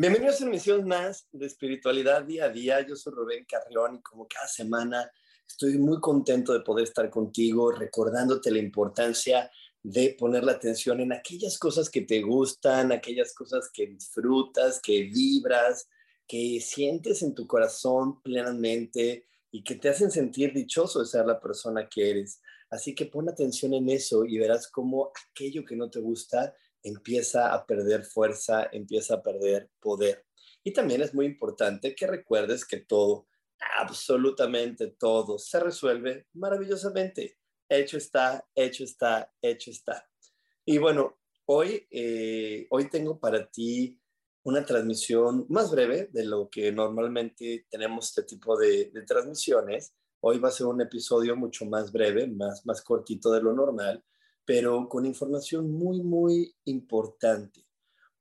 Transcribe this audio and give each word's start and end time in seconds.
Bienvenidos 0.00 0.40
a 0.40 0.44
una 0.44 0.52
emisión 0.52 0.88
más 0.88 1.28
de 1.30 1.44
espiritualidad 1.44 2.24
día 2.24 2.46
a 2.46 2.48
día. 2.48 2.80
Yo 2.80 2.96
soy 2.96 3.12
Rubén 3.12 3.44
Carrión 3.44 3.96
y 3.96 4.00
como 4.00 4.26
cada 4.26 4.48
semana 4.48 5.12
estoy 5.46 5.76
muy 5.76 6.00
contento 6.00 6.54
de 6.54 6.60
poder 6.60 6.84
estar 6.84 7.10
contigo 7.10 7.70
recordándote 7.70 8.50
la 8.50 8.60
importancia 8.60 9.50
de 9.82 10.16
poner 10.18 10.44
la 10.44 10.52
atención 10.52 11.00
en 11.00 11.12
aquellas 11.12 11.58
cosas 11.58 11.90
que 11.90 12.00
te 12.00 12.22
gustan, 12.22 12.92
aquellas 12.92 13.34
cosas 13.34 13.68
que 13.70 13.88
disfrutas, 13.88 14.80
que 14.80 15.02
vibras, 15.02 15.86
que 16.26 16.62
sientes 16.62 17.20
en 17.20 17.34
tu 17.34 17.46
corazón 17.46 18.22
plenamente 18.22 19.26
y 19.50 19.62
que 19.62 19.74
te 19.74 19.90
hacen 19.90 20.10
sentir 20.10 20.54
dichoso 20.54 21.00
de 21.00 21.06
ser 21.08 21.26
la 21.26 21.38
persona 21.38 21.86
que 21.90 22.10
eres. 22.10 22.40
Así 22.70 22.94
que 22.94 23.04
pon 23.04 23.28
atención 23.28 23.74
en 23.74 23.90
eso 23.90 24.24
y 24.24 24.38
verás 24.38 24.66
cómo 24.68 25.12
aquello 25.30 25.62
que 25.62 25.76
no 25.76 25.90
te 25.90 26.00
gusta 26.00 26.54
empieza 26.82 27.52
a 27.52 27.66
perder 27.66 28.04
fuerza, 28.04 28.68
empieza 28.72 29.14
a 29.14 29.22
perder 29.22 29.70
poder. 29.80 30.26
Y 30.62 30.72
también 30.72 31.02
es 31.02 31.14
muy 31.14 31.26
importante 31.26 31.94
que 31.94 32.06
recuerdes 32.06 32.64
que 32.64 32.78
todo, 32.78 33.28
absolutamente 33.78 34.88
todo, 34.98 35.38
se 35.38 35.60
resuelve 35.60 36.26
maravillosamente. 36.34 37.38
Hecho 37.68 37.96
está, 37.96 38.46
hecho 38.54 38.84
está, 38.84 39.32
hecho 39.40 39.70
está. 39.70 40.08
Y 40.64 40.78
bueno, 40.78 41.18
hoy, 41.46 41.86
eh, 41.90 42.66
hoy 42.70 42.90
tengo 42.90 43.18
para 43.18 43.50
ti 43.50 44.00
una 44.42 44.64
transmisión 44.64 45.46
más 45.48 45.70
breve 45.70 46.08
de 46.12 46.24
lo 46.24 46.48
que 46.48 46.72
normalmente 46.72 47.66
tenemos 47.70 48.08
este 48.08 48.22
tipo 48.22 48.58
de, 48.58 48.90
de 48.90 49.02
transmisiones. 49.02 49.94
Hoy 50.20 50.38
va 50.38 50.48
a 50.48 50.52
ser 50.52 50.66
un 50.66 50.80
episodio 50.80 51.36
mucho 51.36 51.64
más 51.66 51.92
breve, 51.92 52.26
más, 52.26 52.64
más 52.66 52.82
cortito 52.82 53.30
de 53.32 53.42
lo 53.42 53.52
normal, 53.52 54.04
pero 54.50 54.88
con 54.88 55.06
información 55.06 55.70
muy, 55.70 56.02
muy 56.02 56.56
importante. 56.64 57.64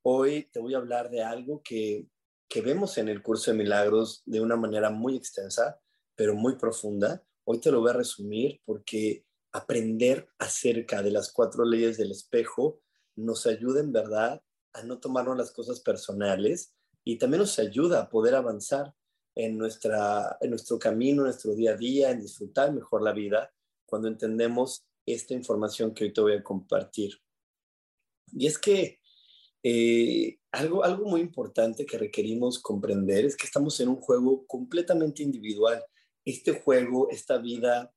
Hoy 0.04 0.48
te 0.54 0.60
voy 0.60 0.76
a 0.76 0.78
hablar 0.78 1.10
de 1.10 1.24
algo 1.24 1.64
que, 1.64 2.08
que 2.48 2.62
vemos 2.62 3.00
en 3.00 3.10
el 3.10 3.24
curso 3.24 3.50
de 3.50 3.58
milagros 3.58 4.22
de 4.28 4.40
una 4.40 4.56
manera 4.56 4.92
muy 4.92 5.16
extensa, 5.16 5.82
pero 6.16 6.36
muy 6.36 6.56
profunda. 6.56 7.24
Hoy 7.46 7.60
te 7.60 7.72
lo 7.72 7.80
voy 7.80 7.90
a 7.90 7.94
resumir 7.94 8.62
porque 8.64 9.26
aprender 9.54 10.30
acerca 10.38 11.02
de 11.02 11.10
las 11.10 11.34
cuatro 11.34 11.66
leyes 11.66 11.98
del 11.98 12.12
espejo 12.12 12.80
nos 13.16 13.48
ayuda 13.48 13.80
en 13.80 13.92
verdad 13.92 14.40
a 14.74 14.84
no 14.84 15.00
tomarnos 15.00 15.36
las 15.36 15.50
cosas 15.50 15.80
personales 15.80 16.76
y 17.04 17.18
también 17.18 17.40
nos 17.40 17.58
ayuda 17.58 18.02
a 18.02 18.10
poder 18.12 18.36
avanzar 18.36 18.94
en, 19.34 19.58
nuestra, 19.58 20.38
en 20.42 20.52
nuestro 20.52 20.78
camino, 20.78 21.24
en 21.24 21.30
nuestro 21.30 21.56
día 21.56 21.72
a 21.72 21.78
día, 21.78 22.12
en 22.12 22.22
disfrutar 22.22 22.72
mejor 22.72 23.02
la 23.02 23.14
vida, 23.14 23.52
cuando 23.88 24.08
entendemos 24.08 24.86
esta 25.14 25.34
información 25.34 25.94
que 25.94 26.06
hoy 26.06 26.14
te 26.14 26.22
voy 26.22 26.34
a 26.34 26.44
compartir. 26.44 27.20
Y 28.32 28.48
es 28.48 28.58
que 28.58 29.00
eh, 29.64 30.40
algo, 30.52 30.84
algo 30.84 31.06
muy 31.06 31.22
importante 31.22 31.86
que 31.86 31.98
requerimos 31.98 32.60
comprender 32.60 33.26
es 33.26 33.36
que 33.36 33.46
estamos 33.46 33.80
en 33.80 33.90
un 33.90 33.98
juego 33.98 34.46
completamente 34.46 35.24
individual. 35.24 35.84
Este 36.24 36.54
juego, 36.54 37.10
esta 37.10 37.38
vida, 37.38 37.94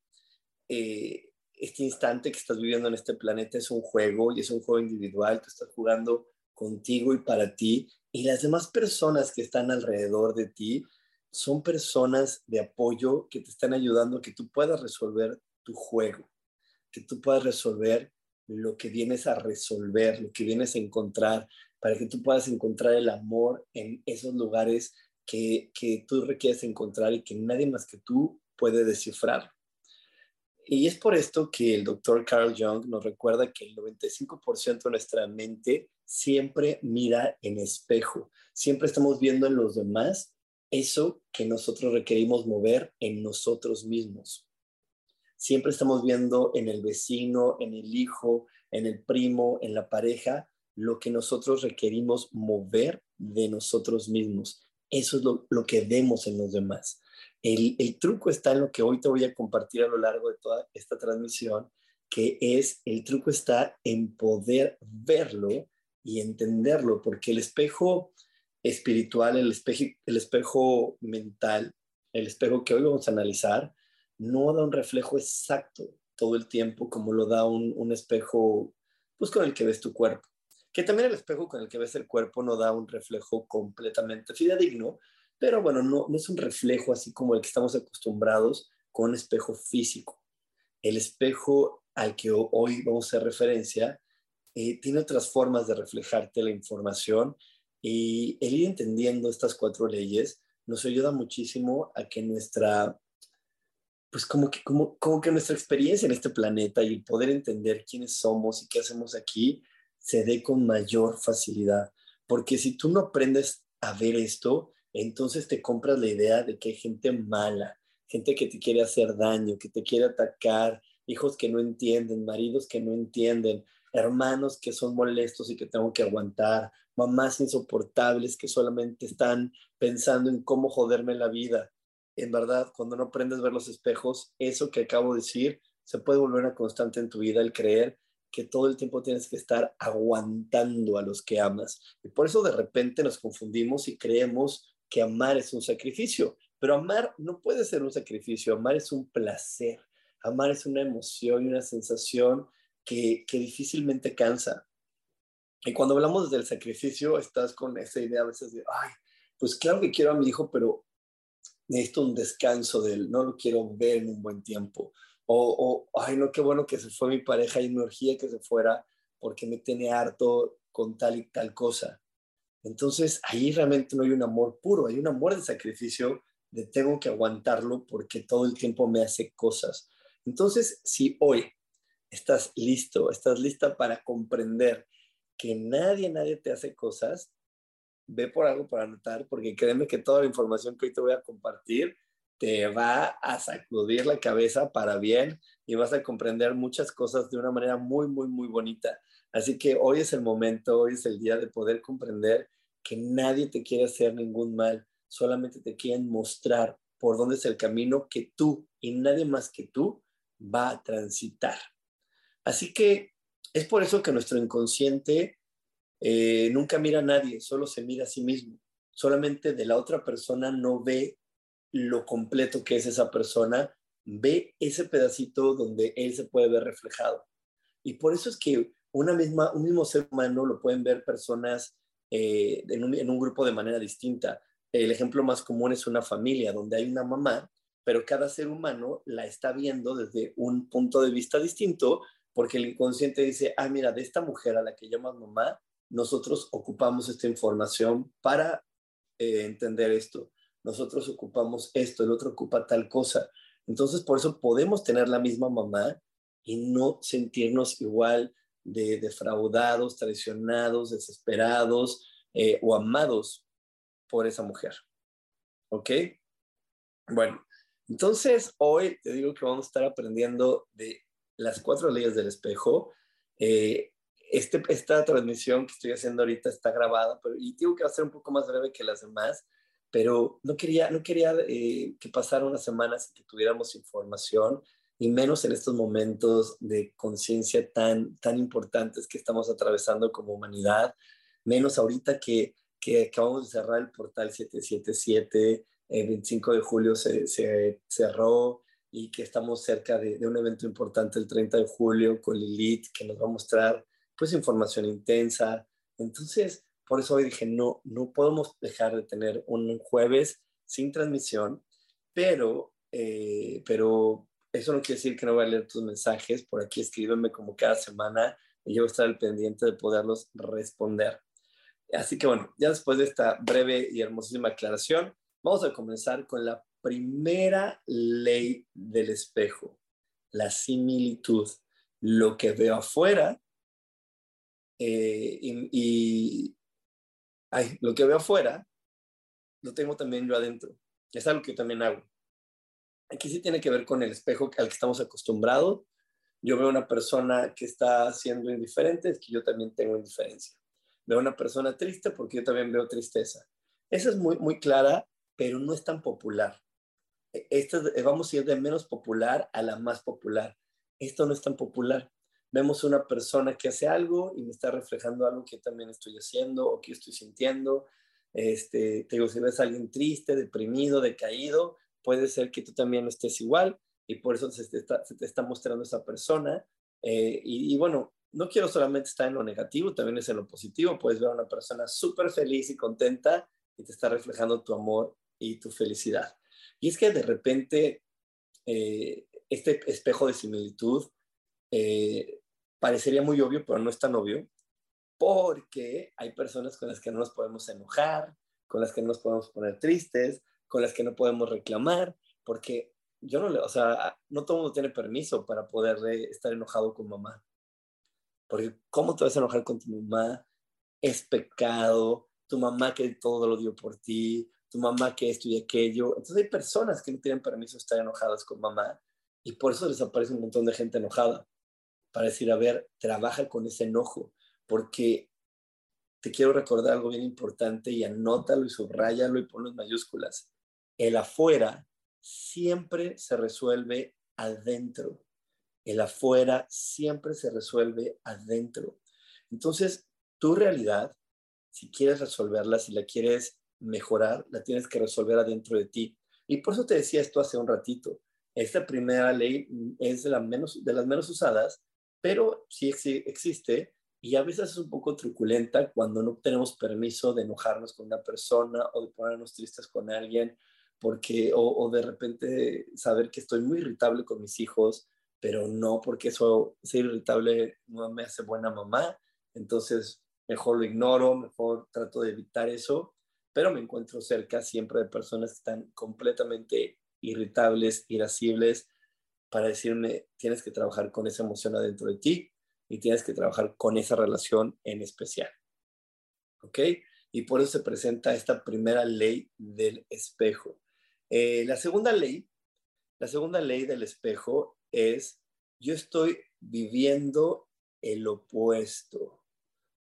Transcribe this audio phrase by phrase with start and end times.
[0.68, 4.60] eh, este instante que estás viviendo en este planeta es un juego y es un
[4.60, 5.40] juego individual.
[5.40, 7.88] Tú estás jugando contigo y para ti.
[8.10, 10.84] Y las demás personas que están alrededor de ti
[11.30, 16.31] son personas de apoyo que te están ayudando a que tú puedas resolver tu juego
[16.92, 18.12] que tú puedas resolver
[18.48, 21.48] lo que vienes a resolver, lo que vienes a encontrar,
[21.80, 24.94] para que tú puedas encontrar el amor en esos lugares
[25.26, 29.50] que, que tú requieres encontrar y que nadie más que tú puede descifrar.
[30.64, 34.90] Y es por esto que el doctor Carl Jung nos recuerda que el 95% de
[34.90, 40.34] nuestra mente siempre mira en espejo, siempre estamos viendo en los demás
[40.70, 44.46] eso que nosotros requerimos mover en nosotros mismos.
[45.42, 50.48] Siempre estamos viendo en el vecino, en el hijo, en el primo, en la pareja,
[50.76, 54.64] lo que nosotros requerimos mover de nosotros mismos.
[54.88, 57.00] Eso es lo, que vemos en los demás.
[57.42, 60.36] El, truco está en lo que hoy te voy a compartir a lo largo de
[60.40, 61.68] toda esta transmisión,
[62.08, 65.68] que es, el truco está en poder verlo
[66.04, 68.12] y entenderlo, porque el espejo
[68.62, 69.50] espiritual, el
[70.06, 71.74] espejo mental,
[72.12, 73.74] el espejo que hoy vamos a analizar,
[74.22, 75.84] no da un reflejo exacto
[76.16, 78.72] todo el tiempo como lo da un, espejo
[79.18, 80.28] pues con el que ves tu cuerpo.
[80.72, 84.34] Que también el espejo con el que ves el cuerpo no da un reflejo completamente
[84.34, 84.98] fidedigno,
[85.38, 89.16] pero bueno, no, no es un reflejo así como el que estamos acostumbrados con un
[89.16, 90.20] espejo físico.
[90.80, 94.00] El espejo al que hoy vamos a hacer referencia
[94.54, 97.36] eh, tiene otras formas de reflejarte la información
[97.80, 102.96] y el ir entendiendo estas cuatro leyes nos ayuda muchísimo a que nuestra
[104.12, 107.86] pues como que, como, como que nuestra experiencia en este planeta y el poder entender
[107.88, 109.62] quiénes somos y qué hacemos aquí
[109.98, 111.90] se dé con mayor facilidad.
[112.26, 116.68] Porque si tú no aprendes a ver esto, entonces te compras la idea de que
[116.68, 121.48] hay gente mala, gente que te quiere hacer daño, que te quiere atacar, hijos que
[121.48, 123.64] no entienden, maridos que no entienden,
[123.94, 130.28] hermanos que son molestos y que tengo que aguantar, mamás insoportables que solamente están pensando
[130.28, 131.72] en cómo joderme la vida
[132.16, 135.98] en verdad, cuando no aprendes a ver los espejos, eso que acabo de decir se
[135.98, 137.98] puede volver una constante en tu vida, el creer
[138.30, 141.80] que todo el tiempo tienes que estar aguantando a los que amas.
[142.02, 146.76] Y por eso de repente nos confundimos y creemos que amar es un sacrificio, Pero
[146.76, 149.80] amar no puede ser un sacrificio, amar es un placer,
[150.22, 152.46] amar es una emoción y una sensación
[152.84, 154.66] que, que difícilmente cansa.
[155.64, 158.90] Y cuando hablamos del sacrificio, estás con esa idea a veces de, ay,
[159.38, 160.84] pues claro que quiero a mi hijo, pero
[161.72, 164.92] necesito un descanso de él, no lo quiero ver en un buen tiempo.
[165.24, 168.28] O, o ay, no, qué bueno que se fue mi pareja y me urgía que
[168.28, 168.86] se fuera
[169.18, 171.98] porque me tiene harto con tal y tal cosa.
[172.62, 177.00] Entonces ahí realmente no hay un amor puro, hay un amor de sacrificio de tengo
[177.00, 179.88] que aguantarlo porque todo el tiempo me hace cosas.
[180.26, 181.50] Entonces, si hoy
[182.10, 184.86] estás listo, estás lista para comprender
[185.38, 187.32] que nadie, nadie te hace cosas,
[188.14, 191.12] ve por algo para anotar, porque créeme que toda la información que hoy te voy
[191.12, 191.96] a compartir
[192.38, 197.38] te va a sacudir la cabeza para bien y vas a comprender muchas cosas de
[197.38, 198.98] una manera muy, muy, muy bonita.
[199.32, 202.48] Así que hoy es el momento, hoy es el día de poder comprender
[202.82, 207.56] que nadie te quiere hacer ningún mal, solamente te quieren mostrar por dónde es el
[207.56, 210.02] camino que tú y nadie más que tú
[210.42, 211.58] va a transitar.
[212.44, 213.12] Así que
[213.52, 215.38] es por eso que nuestro inconsciente
[216.04, 218.58] eh, nunca mira a nadie, solo se mira a sí mismo.
[218.90, 221.18] Solamente de la otra persona no ve
[221.70, 223.72] lo completo que es esa persona,
[224.04, 227.24] ve ese pedacito donde él se puede ver reflejado.
[227.84, 231.76] Y por eso es que una misma, un mismo ser humano lo pueden ver personas
[232.10, 234.42] eh, en, un, en un grupo de manera distinta.
[234.72, 237.48] El ejemplo más común es una familia donde hay una mamá,
[237.84, 242.02] pero cada ser humano la está viendo desde un punto de vista distinto
[242.32, 245.60] porque el inconsciente dice, ah, mira, de esta mujer a la que llamas mamá,
[245.92, 248.64] nosotros ocupamos esta información para
[249.18, 250.30] eh, entender esto.
[250.64, 253.30] Nosotros ocupamos esto, el otro ocupa tal cosa.
[253.66, 256.00] Entonces, por eso podemos tener la misma mamá
[256.44, 263.46] y no sentirnos igual de defraudados, traicionados, desesperados eh, o amados
[264.08, 264.74] por esa mujer.
[265.70, 265.90] ¿Ok?
[267.08, 267.44] Bueno,
[267.88, 271.02] entonces hoy te digo que vamos a estar aprendiendo de
[271.36, 272.92] las cuatro leyes del espejo.
[273.38, 273.91] Eh,
[274.32, 277.92] este, esta transmisión que estoy haciendo ahorita está grabada, pero, y digo que va a
[277.92, 279.44] ser un poco más breve que las demás,
[279.90, 284.62] pero no quería, no quería eh, que pasara unas semanas y que tuviéramos información,
[284.98, 290.94] y menos en estos momentos de conciencia tan, tan importantes que estamos atravesando como humanidad,
[291.44, 297.26] menos ahorita que, que acabamos de cerrar el portal 777, el 25 de julio se,
[297.26, 302.20] se cerró, y que estamos cerca de, de, un evento importante el 30 de julio
[302.22, 303.86] con Lilith, que nos va a mostrar
[304.22, 305.66] pues información intensa.
[305.98, 311.60] Entonces, por eso hoy dije, no, no podemos dejar de tener un jueves sin transmisión,
[312.12, 316.46] pero, eh, pero eso no quiere decir que no voy a leer tus mensajes.
[316.46, 320.30] Por aquí escríbeme como cada semana y yo voy a estar al pendiente de poderlos
[320.34, 321.20] responder.
[321.92, 326.44] Así que bueno, ya después de esta breve y hermosísima aclaración, vamos a comenzar con
[326.44, 329.80] la primera ley del espejo,
[330.30, 331.50] la similitud.
[332.00, 333.41] Lo que veo afuera
[334.78, 336.56] eh, y,
[337.80, 338.66] lo que veo afuera
[339.62, 340.76] lo tengo también yo adentro.
[341.12, 342.02] Es algo que también hago.
[343.10, 345.82] Aquí sí tiene que ver con el espejo al que estamos acostumbrados.
[346.40, 350.54] Yo veo una persona que está siendo indiferente, es que yo también tengo indiferencia.
[351.06, 353.46] Veo una persona triste porque yo también veo tristeza.
[353.90, 356.60] Esa es muy, muy clara, pero no es tan popular.
[357.32, 360.56] Esto, vamos a ir de menos popular a la más popular.
[360.98, 362.10] Esto no es tan popular.
[362.52, 366.68] Vemos una persona que hace algo y me está reflejando algo que también estoy haciendo
[366.68, 367.86] o que estoy sintiendo.
[368.32, 373.08] Este, te digo, si ves a alguien triste, deprimido, decaído, puede ser que tú también
[373.08, 376.64] estés igual y por eso se te está, se te está mostrando esa persona.
[377.02, 380.46] Eh, y, y, bueno, no quiero solamente estar en lo negativo, también es en lo
[380.46, 380.98] positivo.
[380.98, 385.16] Puedes ver a una persona súper feliz y contenta y te está reflejando tu amor
[385.38, 386.36] y tu felicidad.
[386.80, 388.02] Y es que de repente
[388.66, 391.10] eh, este espejo de similitud
[391.70, 392.41] eh,
[392.82, 394.44] parecería muy obvio, pero no es tan obvio,
[395.16, 398.36] porque hay personas con las que no nos podemos enojar,
[398.66, 402.92] con las que no nos podemos poner tristes, con las que no podemos reclamar, porque
[403.20, 405.96] yo no le, o sea, no todo el mundo tiene permiso para poder
[406.28, 407.44] estar enojado con mamá.
[408.48, 410.44] Porque ¿cómo te vas a enojar con tu mamá?
[411.00, 415.56] Es pecado, tu mamá que todo lo dio por ti, tu mamá que esto y
[415.56, 416.16] aquello.
[416.16, 419.00] Entonces hay personas que no tienen permiso de estar enojadas con mamá
[419.44, 421.46] y por eso les aparece un montón de gente enojada.
[422.12, 424.32] Para decir, a ver, trabaja con ese enojo,
[424.66, 425.30] porque
[426.20, 430.48] te quiero recordar algo bien importante y anótalo y subrayalo y ponlo en mayúsculas.
[430.96, 431.86] El afuera
[432.20, 435.24] siempre se resuelve adentro.
[435.84, 438.98] El afuera siempre se resuelve adentro.
[439.50, 440.06] Entonces,
[440.38, 441.16] tu realidad,
[441.70, 446.16] si quieres resolverla, si la quieres mejorar, la tienes que resolver adentro de ti.
[446.46, 448.20] Y por eso te decía esto hace un ratito.
[448.54, 449.66] Esta primera ley
[449.98, 451.82] es de, de las menos usadas,
[452.22, 452.88] pero sí
[453.26, 458.06] existe y a veces es un poco truculenta cuando no tenemos permiso de enojarnos con
[458.06, 460.56] una persona o de ponernos tristes con alguien,
[461.00, 465.08] porque, o, de repente saber que estoy muy irritable con mis hijos,
[465.40, 469.18] pero no porque eso, ser irritable no me hace buena mamá,
[469.54, 473.16] entonces mejor lo ignoro, mejor trato de evitar eso,
[473.52, 478.88] pero me encuentro cerca siempre de personas que están completamente irritables, irascibles,
[479.52, 482.52] para decirme, tienes que trabajar con esa emoción adentro de ti,
[482.92, 485.48] y tienes que trabajar con esa relación en especial.
[486.60, 486.78] ¿Ok?
[487.32, 490.78] Y por eso se presenta esta primera ley del espejo.
[491.30, 492.46] Eh, la segunda ley,
[493.18, 495.40] la segunda ley del espejo es,
[495.80, 497.70] yo estoy viviendo
[498.02, 499.42] el opuesto.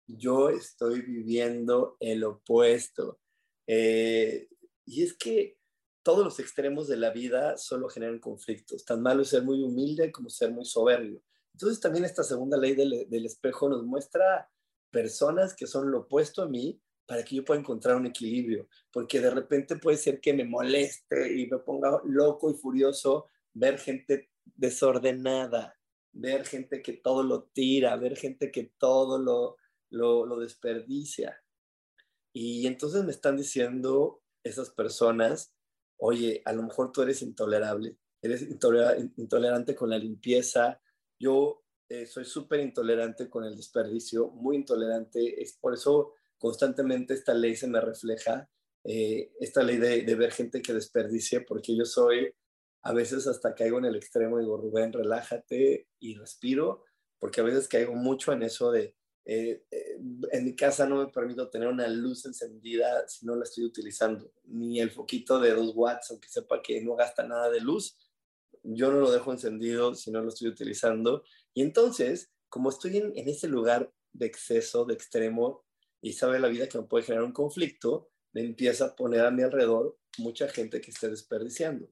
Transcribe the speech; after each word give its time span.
Yo 0.05 0.51
estoy 0.51 1.01
viviendo 1.01 1.97
el 1.99 2.23
opuesto. 2.23 3.19
Eh, 3.65 4.47
y 4.85 5.01
es 5.01 5.17
que 5.17 5.57
todos 6.05 6.23
los 6.23 6.39
extremos 6.39 6.87
de 6.87 6.97
la 6.97 7.09
vida 7.09 7.57
solo 7.57 7.89
generan 7.89 8.19
conflictos. 8.19 8.85
Tan 8.85 9.01
malo 9.01 9.23
es 9.23 9.29
ser 9.29 9.41
muy 9.41 9.63
humilde 9.63 10.11
como 10.11 10.29
ser 10.29 10.51
muy 10.51 10.63
soberbio. 10.63 11.19
Entonces 11.51 11.79
también 11.79 12.05
esta 12.05 12.21
segunda 12.23 12.57
ley 12.57 12.75
del, 12.75 13.25
espejo 13.25 13.67
nos 13.67 13.83
muestra 13.83 14.47
personas 14.91 15.55
que 15.55 15.65
son 15.65 15.89
lo 15.89 16.01
opuesto 16.01 16.43
a 16.43 16.47
mí 16.47 16.79
para 17.07 17.25
que 17.25 17.35
yo 17.35 17.43
pueda 17.43 17.59
encontrar 17.59 17.95
un 17.95 18.05
equilibrio, 18.05 18.67
porque 18.91 19.19
de 19.19 19.31
repente 19.31 19.77
puede 19.77 19.97
ser 19.97 20.21
que 20.21 20.31
me 20.33 20.45
moleste 20.45 21.41
y 21.41 21.47
me 21.47 21.57
ponga 21.57 21.99
loco 22.03 22.51
y 22.51 22.53
furioso 22.53 23.25
ver 23.53 23.79
gente 23.79 24.29
desordenada, 24.43 25.75
ver 26.11 26.45
gente 26.45 26.83
que 26.83 26.93
todo 26.93 27.23
lo 27.23 27.45
tira, 27.45 27.95
ver 27.95 28.15
gente 28.15 28.51
que 28.51 28.73
todo 28.77 29.17
lo, 29.17 29.57
lo, 29.89 30.27
lo 30.27 30.39
desperdicia. 30.39 31.43
Y 32.31 32.67
entonces 32.67 33.03
me 33.03 33.11
están 33.11 33.37
diciendo 33.37 34.21
esas 34.43 34.69
personas, 34.69 35.54
oye, 35.97 36.41
a 36.45 36.53
lo 36.53 36.63
mejor 36.63 36.91
tú 36.91 37.01
eres 37.01 37.21
intolerable, 37.21 37.97
eres 38.21 38.41
intolerante 39.17 39.75
con 39.75 39.89
la 39.89 39.97
limpieza, 39.97 40.81
yo 41.19 41.65
eh, 41.87 42.07
soy 42.07 42.25
súper 42.25 42.61
intolerante 42.61 43.29
con 43.29 43.43
el 43.43 43.55
desperdicio, 43.55 44.29
muy 44.29 44.57
intolerante. 44.57 45.41
Es 45.41 45.53
por 45.53 45.73
eso 45.73 46.13
constantemente 46.37 47.13
esta 47.13 47.33
ley 47.33 47.55
se 47.55 47.67
me 47.67 47.79
refleja, 47.79 48.49
eh, 48.83 49.31
esta 49.39 49.63
ley 49.63 49.77
de, 49.77 50.15
ver 50.15 50.31
gente 50.31 50.61
que 50.61 50.73
desperdicia, 50.73 51.43
porque 51.47 51.75
yo 51.75 51.85
soy, 51.85 52.33
a 52.83 52.93
veces 52.93 53.27
hasta 53.27 53.55
caigo 53.55 53.77
en 53.77 53.85
el 53.85 53.95
extremo 53.95 54.39
digo, 54.39 54.57
Rubén, 54.57 54.93
relájate 54.93 55.87
y 55.99 56.15
respiro, 56.15 56.83
porque 57.19 57.41
a 57.41 57.43
veces 57.43 57.67
caigo 57.67 57.93
mucho 57.93 58.33
en 58.33 58.43
eso 58.43 58.71
de, 58.71 58.95
eh, 59.27 59.63
en 60.31 60.45
mi 60.45 60.55
casa 60.55 60.85
no 60.85 60.97
me 60.97 61.07
permito 61.07 61.49
tener 61.49 61.67
una 61.67 61.87
luz 61.87 62.25
encendida 62.25 63.07
si 63.07 63.25
no 63.25 63.35
la 63.35 63.43
estoy 63.43 63.65
utilizando, 63.65 64.31
ni 64.43 64.79
el 64.79 64.91
foquito 64.91 65.39
de 65.39 65.51
dos 65.51 65.71
watts, 65.75 66.11
aunque 66.11 66.29
sepa 66.29 66.61
que 66.61 66.79
no 66.81 66.95
gasta 66.95 67.23
nada 67.23 67.49
de 67.49 67.59
luz, 67.59 67.97
yo 68.61 68.91
no 68.91 68.99
lo 68.99 69.11
dejo 69.11 69.31
encendido 69.31 69.95
si 69.95 70.11
no 70.11 70.21
lo 70.21 70.29
estoy 70.29 70.47
utilizando. 70.49 71.23
Y 71.53 71.63
entonces, 71.63 72.31
como 72.49 72.69
estoy 72.69 72.97
en, 72.97 73.13
ese 73.27 73.47
lugar 73.47 73.91
de 74.13 74.27
exceso, 74.27 74.85
de 74.85 74.93
extremo, 74.93 75.65
y 76.01 76.13
sabe 76.13 76.39
la 76.39 76.47
vida 76.47 76.69
que 76.69 76.77
me 76.77 76.85
puede 76.85 77.05
generar 77.05 77.25
un 77.25 77.33
conflicto, 77.33 78.11
me 78.31 78.41
empieza 78.41 78.85
a 78.85 78.95
poner 78.95 79.25
a 79.25 79.31
mi 79.31 79.41
alrededor 79.41 79.97
mucha 80.19 80.47
gente 80.47 80.81
que 80.81 80.91
esté 80.91 81.09
desperdiciando. 81.09 81.89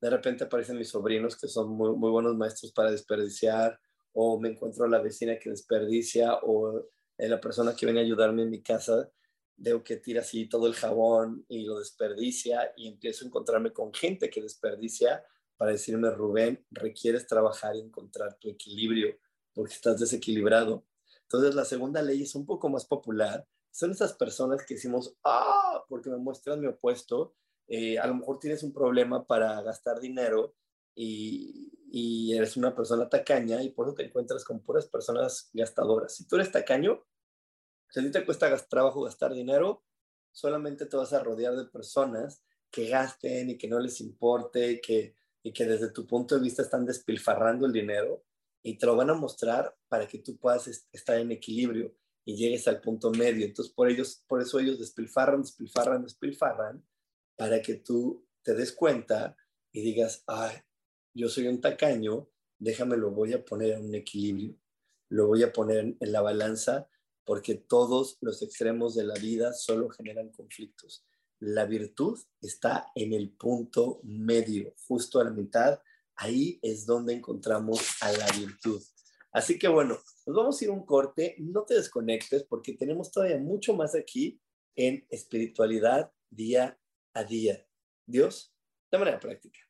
De 0.00 0.08
repente 0.08 0.44
aparecen 0.44 0.78
mis 0.78 0.88
sobrinos 0.88 1.36
que 1.36 1.48
son 1.48 1.70
muy 1.70 2.10
buenos 2.10 2.36
maestros 2.36 2.72
para 2.72 2.92
desperdiciar, 2.92 3.78
o 4.12 4.40
me 4.40 4.50
encuentro 4.50 4.84
a 4.84 4.88
la 4.88 5.00
vecina 5.00 5.38
que 5.38 5.50
desperdicia, 5.50 6.38
o 6.42 6.88
la 7.18 7.40
persona 7.40 7.74
que 7.76 7.86
viene 7.86 8.00
a 8.00 8.04
ayudarme 8.04 8.42
en 8.42 8.50
mi 8.50 8.62
casa, 8.62 9.10
veo 9.56 9.84
que 9.84 9.96
tira 9.96 10.22
así 10.22 10.48
todo 10.48 10.66
el 10.66 10.74
jabón 10.74 11.44
y 11.48 11.64
lo 11.64 11.78
desperdicia, 11.78 12.72
y 12.76 12.88
empiezo 12.88 13.24
a 13.24 13.28
encontrarme 13.28 13.72
con 13.72 13.92
gente 13.92 14.30
que 14.30 14.42
desperdicia 14.42 15.24
para 15.56 15.72
decirme, 15.72 16.10
Rubén, 16.10 16.64
requieres 16.70 17.26
trabajar 17.26 17.76
y 17.76 17.80
encontrar 17.80 18.38
tu 18.38 18.48
equilibrio 18.48 19.18
porque 19.52 19.74
estás 19.74 20.00
desequilibrado. 20.00 20.86
Entonces, 21.22 21.54
la 21.54 21.64
segunda 21.64 22.02
ley 22.02 22.22
es 22.22 22.34
un 22.34 22.46
poco 22.46 22.68
más 22.70 22.86
popular. 22.86 23.46
Son 23.70 23.90
esas 23.90 24.14
personas 24.14 24.64
que 24.64 24.74
decimos, 24.74 25.16
ah, 25.24 25.84
porque 25.88 26.10
me 26.10 26.16
muestran 26.16 26.60
mi 26.60 26.66
opuesto. 26.66 27.34
Eh, 27.68 27.98
a 27.98 28.06
lo 28.06 28.14
mejor 28.14 28.38
tienes 28.38 28.62
un 28.62 28.72
problema 28.72 29.26
para 29.26 29.60
gastar 29.62 30.00
dinero 30.00 30.54
y, 30.94 31.70
y, 31.90 32.34
eres 32.34 32.56
una 32.56 32.74
persona 32.74 33.08
tacaña 33.08 33.62
y 33.62 33.70
por 33.70 33.86
eso 33.86 33.94
te 33.94 34.04
encuentras 34.04 34.44
con 34.44 34.60
puras 34.60 34.86
personas 34.86 35.50
gastadoras. 35.52 36.14
Si 36.14 36.26
tú 36.26 36.36
eres 36.36 36.52
tacaño, 36.52 37.04
si 37.88 38.00
a 38.00 38.02
ti 38.02 38.10
te 38.10 38.24
cuesta 38.24 38.54
trabajo 38.68 39.02
gastar 39.02 39.34
dinero, 39.34 39.84
solamente 40.32 40.86
te 40.86 40.96
vas 40.96 41.12
a 41.12 41.22
rodear 41.22 41.56
de 41.56 41.66
personas 41.66 42.42
que 42.70 42.88
gasten 42.88 43.50
y 43.50 43.58
que 43.58 43.68
no 43.68 43.80
les 43.80 44.00
importe, 44.00 44.80
que 44.80 45.16
y 45.42 45.52
que 45.52 45.64
desde 45.64 45.90
tu 45.90 46.06
punto 46.06 46.34
de 46.34 46.42
vista 46.42 46.62
están 46.62 46.84
despilfarrando 46.84 47.66
el 47.66 47.72
dinero 47.72 48.24
y 48.62 48.76
te 48.76 48.86
lo 48.86 48.96
van 48.96 49.10
a 49.10 49.14
mostrar 49.14 49.74
para 49.88 50.06
que 50.06 50.18
tú 50.18 50.36
puedas 50.36 50.86
estar 50.92 51.18
en 51.18 51.32
equilibrio 51.32 51.94
y 52.24 52.36
llegues 52.36 52.68
al 52.68 52.80
punto 52.80 53.10
medio. 53.10 53.46
Entonces, 53.46 53.72
por, 53.72 53.88
ellos, 53.88 54.22
por 54.26 54.42
eso 54.42 54.60
ellos 54.60 54.78
despilfarran, 54.78 55.40
despilfarran, 55.40 56.02
despilfarran, 56.02 56.86
para 57.36 57.62
que 57.62 57.76
tú 57.76 58.26
te 58.42 58.54
des 58.54 58.72
cuenta 58.72 59.34
y 59.72 59.80
digas, 59.80 60.22
ay, 60.26 60.56
yo 61.14 61.28
soy 61.28 61.48
un 61.48 61.60
tacaño, 61.60 62.28
déjame, 62.58 62.96
lo 62.96 63.10
voy 63.10 63.32
a 63.32 63.44
poner 63.44 63.72
en 63.72 63.86
un 63.86 63.94
equilibrio, 63.94 64.56
lo 65.08 65.26
voy 65.26 65.42
a 65.42 65.52
poner 65.52 65.96
en 65.98 66.12
la 66.12 66.20
balanza, 66.20 66.88
porque 67.24 67.54
todos 67.54 68.18
los 68.20 68.42
extremos 68.42 68.94
de 68.94 69.04
la 69.04 69.14
vida 69.14 69.52
solo 69.52 69.88
generan 69.88 70.30
conflictos. 70.30 71.04
La 71.40 71.64
virtud 71.64 72.18
está 72.40 72.90
en 72.94 73.12
el 73.12 73.30
punto 73.30 74.00
medio, 74.02 74.74
justo 74.86 75.20
a 75.20 75.24
la 75.24 75.30
mitad. 75.30 75.80
Ahí 76.16 76.58
es 76.60 76.84
donde 76.84 77.14
encontramos 77.14 77.80
a 78.02 78.12
la 78.12 78.26
virtud. 78.32 78.82
Así 79.32 79.58
que 79.58 79.68
bueno, 79.68 79.98
nos 80.26 80.36
vamos 80.36 80.60
a 80.60 80.64
ir 80.64 80.70
un 80.70 80.84
corte. 80.84 81.36
No 81.38 81.62
te 81.62 81.74
desconectes 81.74 82.44
porque 82.44 82.74
tenemos 82.74 83.10
todavía 83.10 83.38
mucho 83.38 83.74
más 83.74 83.94
aquí 83.94 84.40
en 84.74 85.06
espiritualidad 85.08 86.12
día 86.28 86.78
a 87.14 87.24
día. 87.24 87.66
Dios, 88.06 88.54
de 88.90 88.98
manera 88.98 89.20
práctica. 89.20 89.69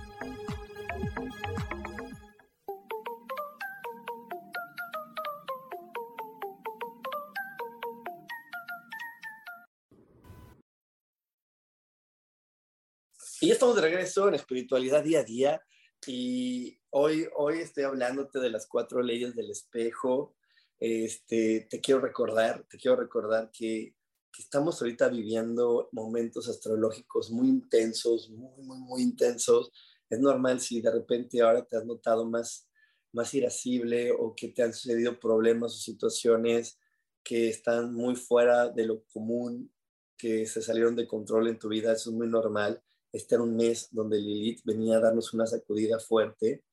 Ya 13.51 13.55
estamos 13.55 13.75
de 13.75 13.81
regreso 13.81 14.29
en 14.29 14.35
espiritualidad 14.35 15.03
día 15.03 15.19
a 15.19 15.23
día 15.25 15.61
y 16.07 16.79
hoy, 16.91 17.27
hoy 17.35 17.57
estoy 17.57 17.83
hablándote 17.83 18.39
de 18.39 18.49
las 18.49 18.65
cuatro 18.65 19.01
leyes 19.01 19.35
del 19.35 19.51
espejo. 19.51 20.37
Este, 20.79 21.67
te 21.69 21.81
quiero 21.81 21.99
recordar, 21.99 22.65
te 22.69 22.77
quiero 22.77 22.95
recordar 22.95 23.51
que, 23.51 23.93
que 24.31 24.41
estamos 24.41 24.81
ahorita 24.81 25.09
viviendo 25.09 25.89
momentos 25.91 26.47
astrológicos 26.47 27.29
muy 27.29 27.49
intensos, 27.49 28.29
muy, 28.29 28.63
muy, 28.63 28.77
muy 28.77 29.01
intensos. 29.01 29.73
Es 30.09 30.21
normal 30.21 30.61
si 30.61 30.79
de 30.79 30.91
repente 30.91 31.41
ahora 31.41 31.65
te 31.65 31.75
has 31.75 31.85
notado 31.85 32.23
más, 32.23 32.69
más 33.11 33.33
irascible 33.33 34.13
o 34.17 34.33
que 34.33 34.47
te 34.47 34.63
han 34.63 34.73
sucedido 34.73 35.19
problemas 35.19 35.73
o 35.73 35.77
situaciones 35.77 36.79
que 37.21 37.49
están 37.49 37.93
muy 37.93 38.15
fuera 38.15 38.69
de 38.69 38.85
lo 38.85 39.03
común, 39.11 39.73
que 40.17 40.45
se 40.45 40.61
salieron 40.61 40.95
de 40.95 41.05
control 41.05 41.49
en 41.49 41.59
tu 41.59 41.67
vida, 41.67 41.91
eso 41.91 42.11
es 42.11 42.15
muy 42.15 42.29
normal 42.29 42.81
este 43.11 43.35
era 43.35 43.43
un 43.43 43.55
mes 43.55 43.89
donde 43.91 44.19
Lilith 44.19 44.61
venía 44.63 44.97
a 44.97 45.01
darnos 45.01 45.33
una 45.33 45.45
sacudida 45.45 45.99
fuerte. 45.99 46.63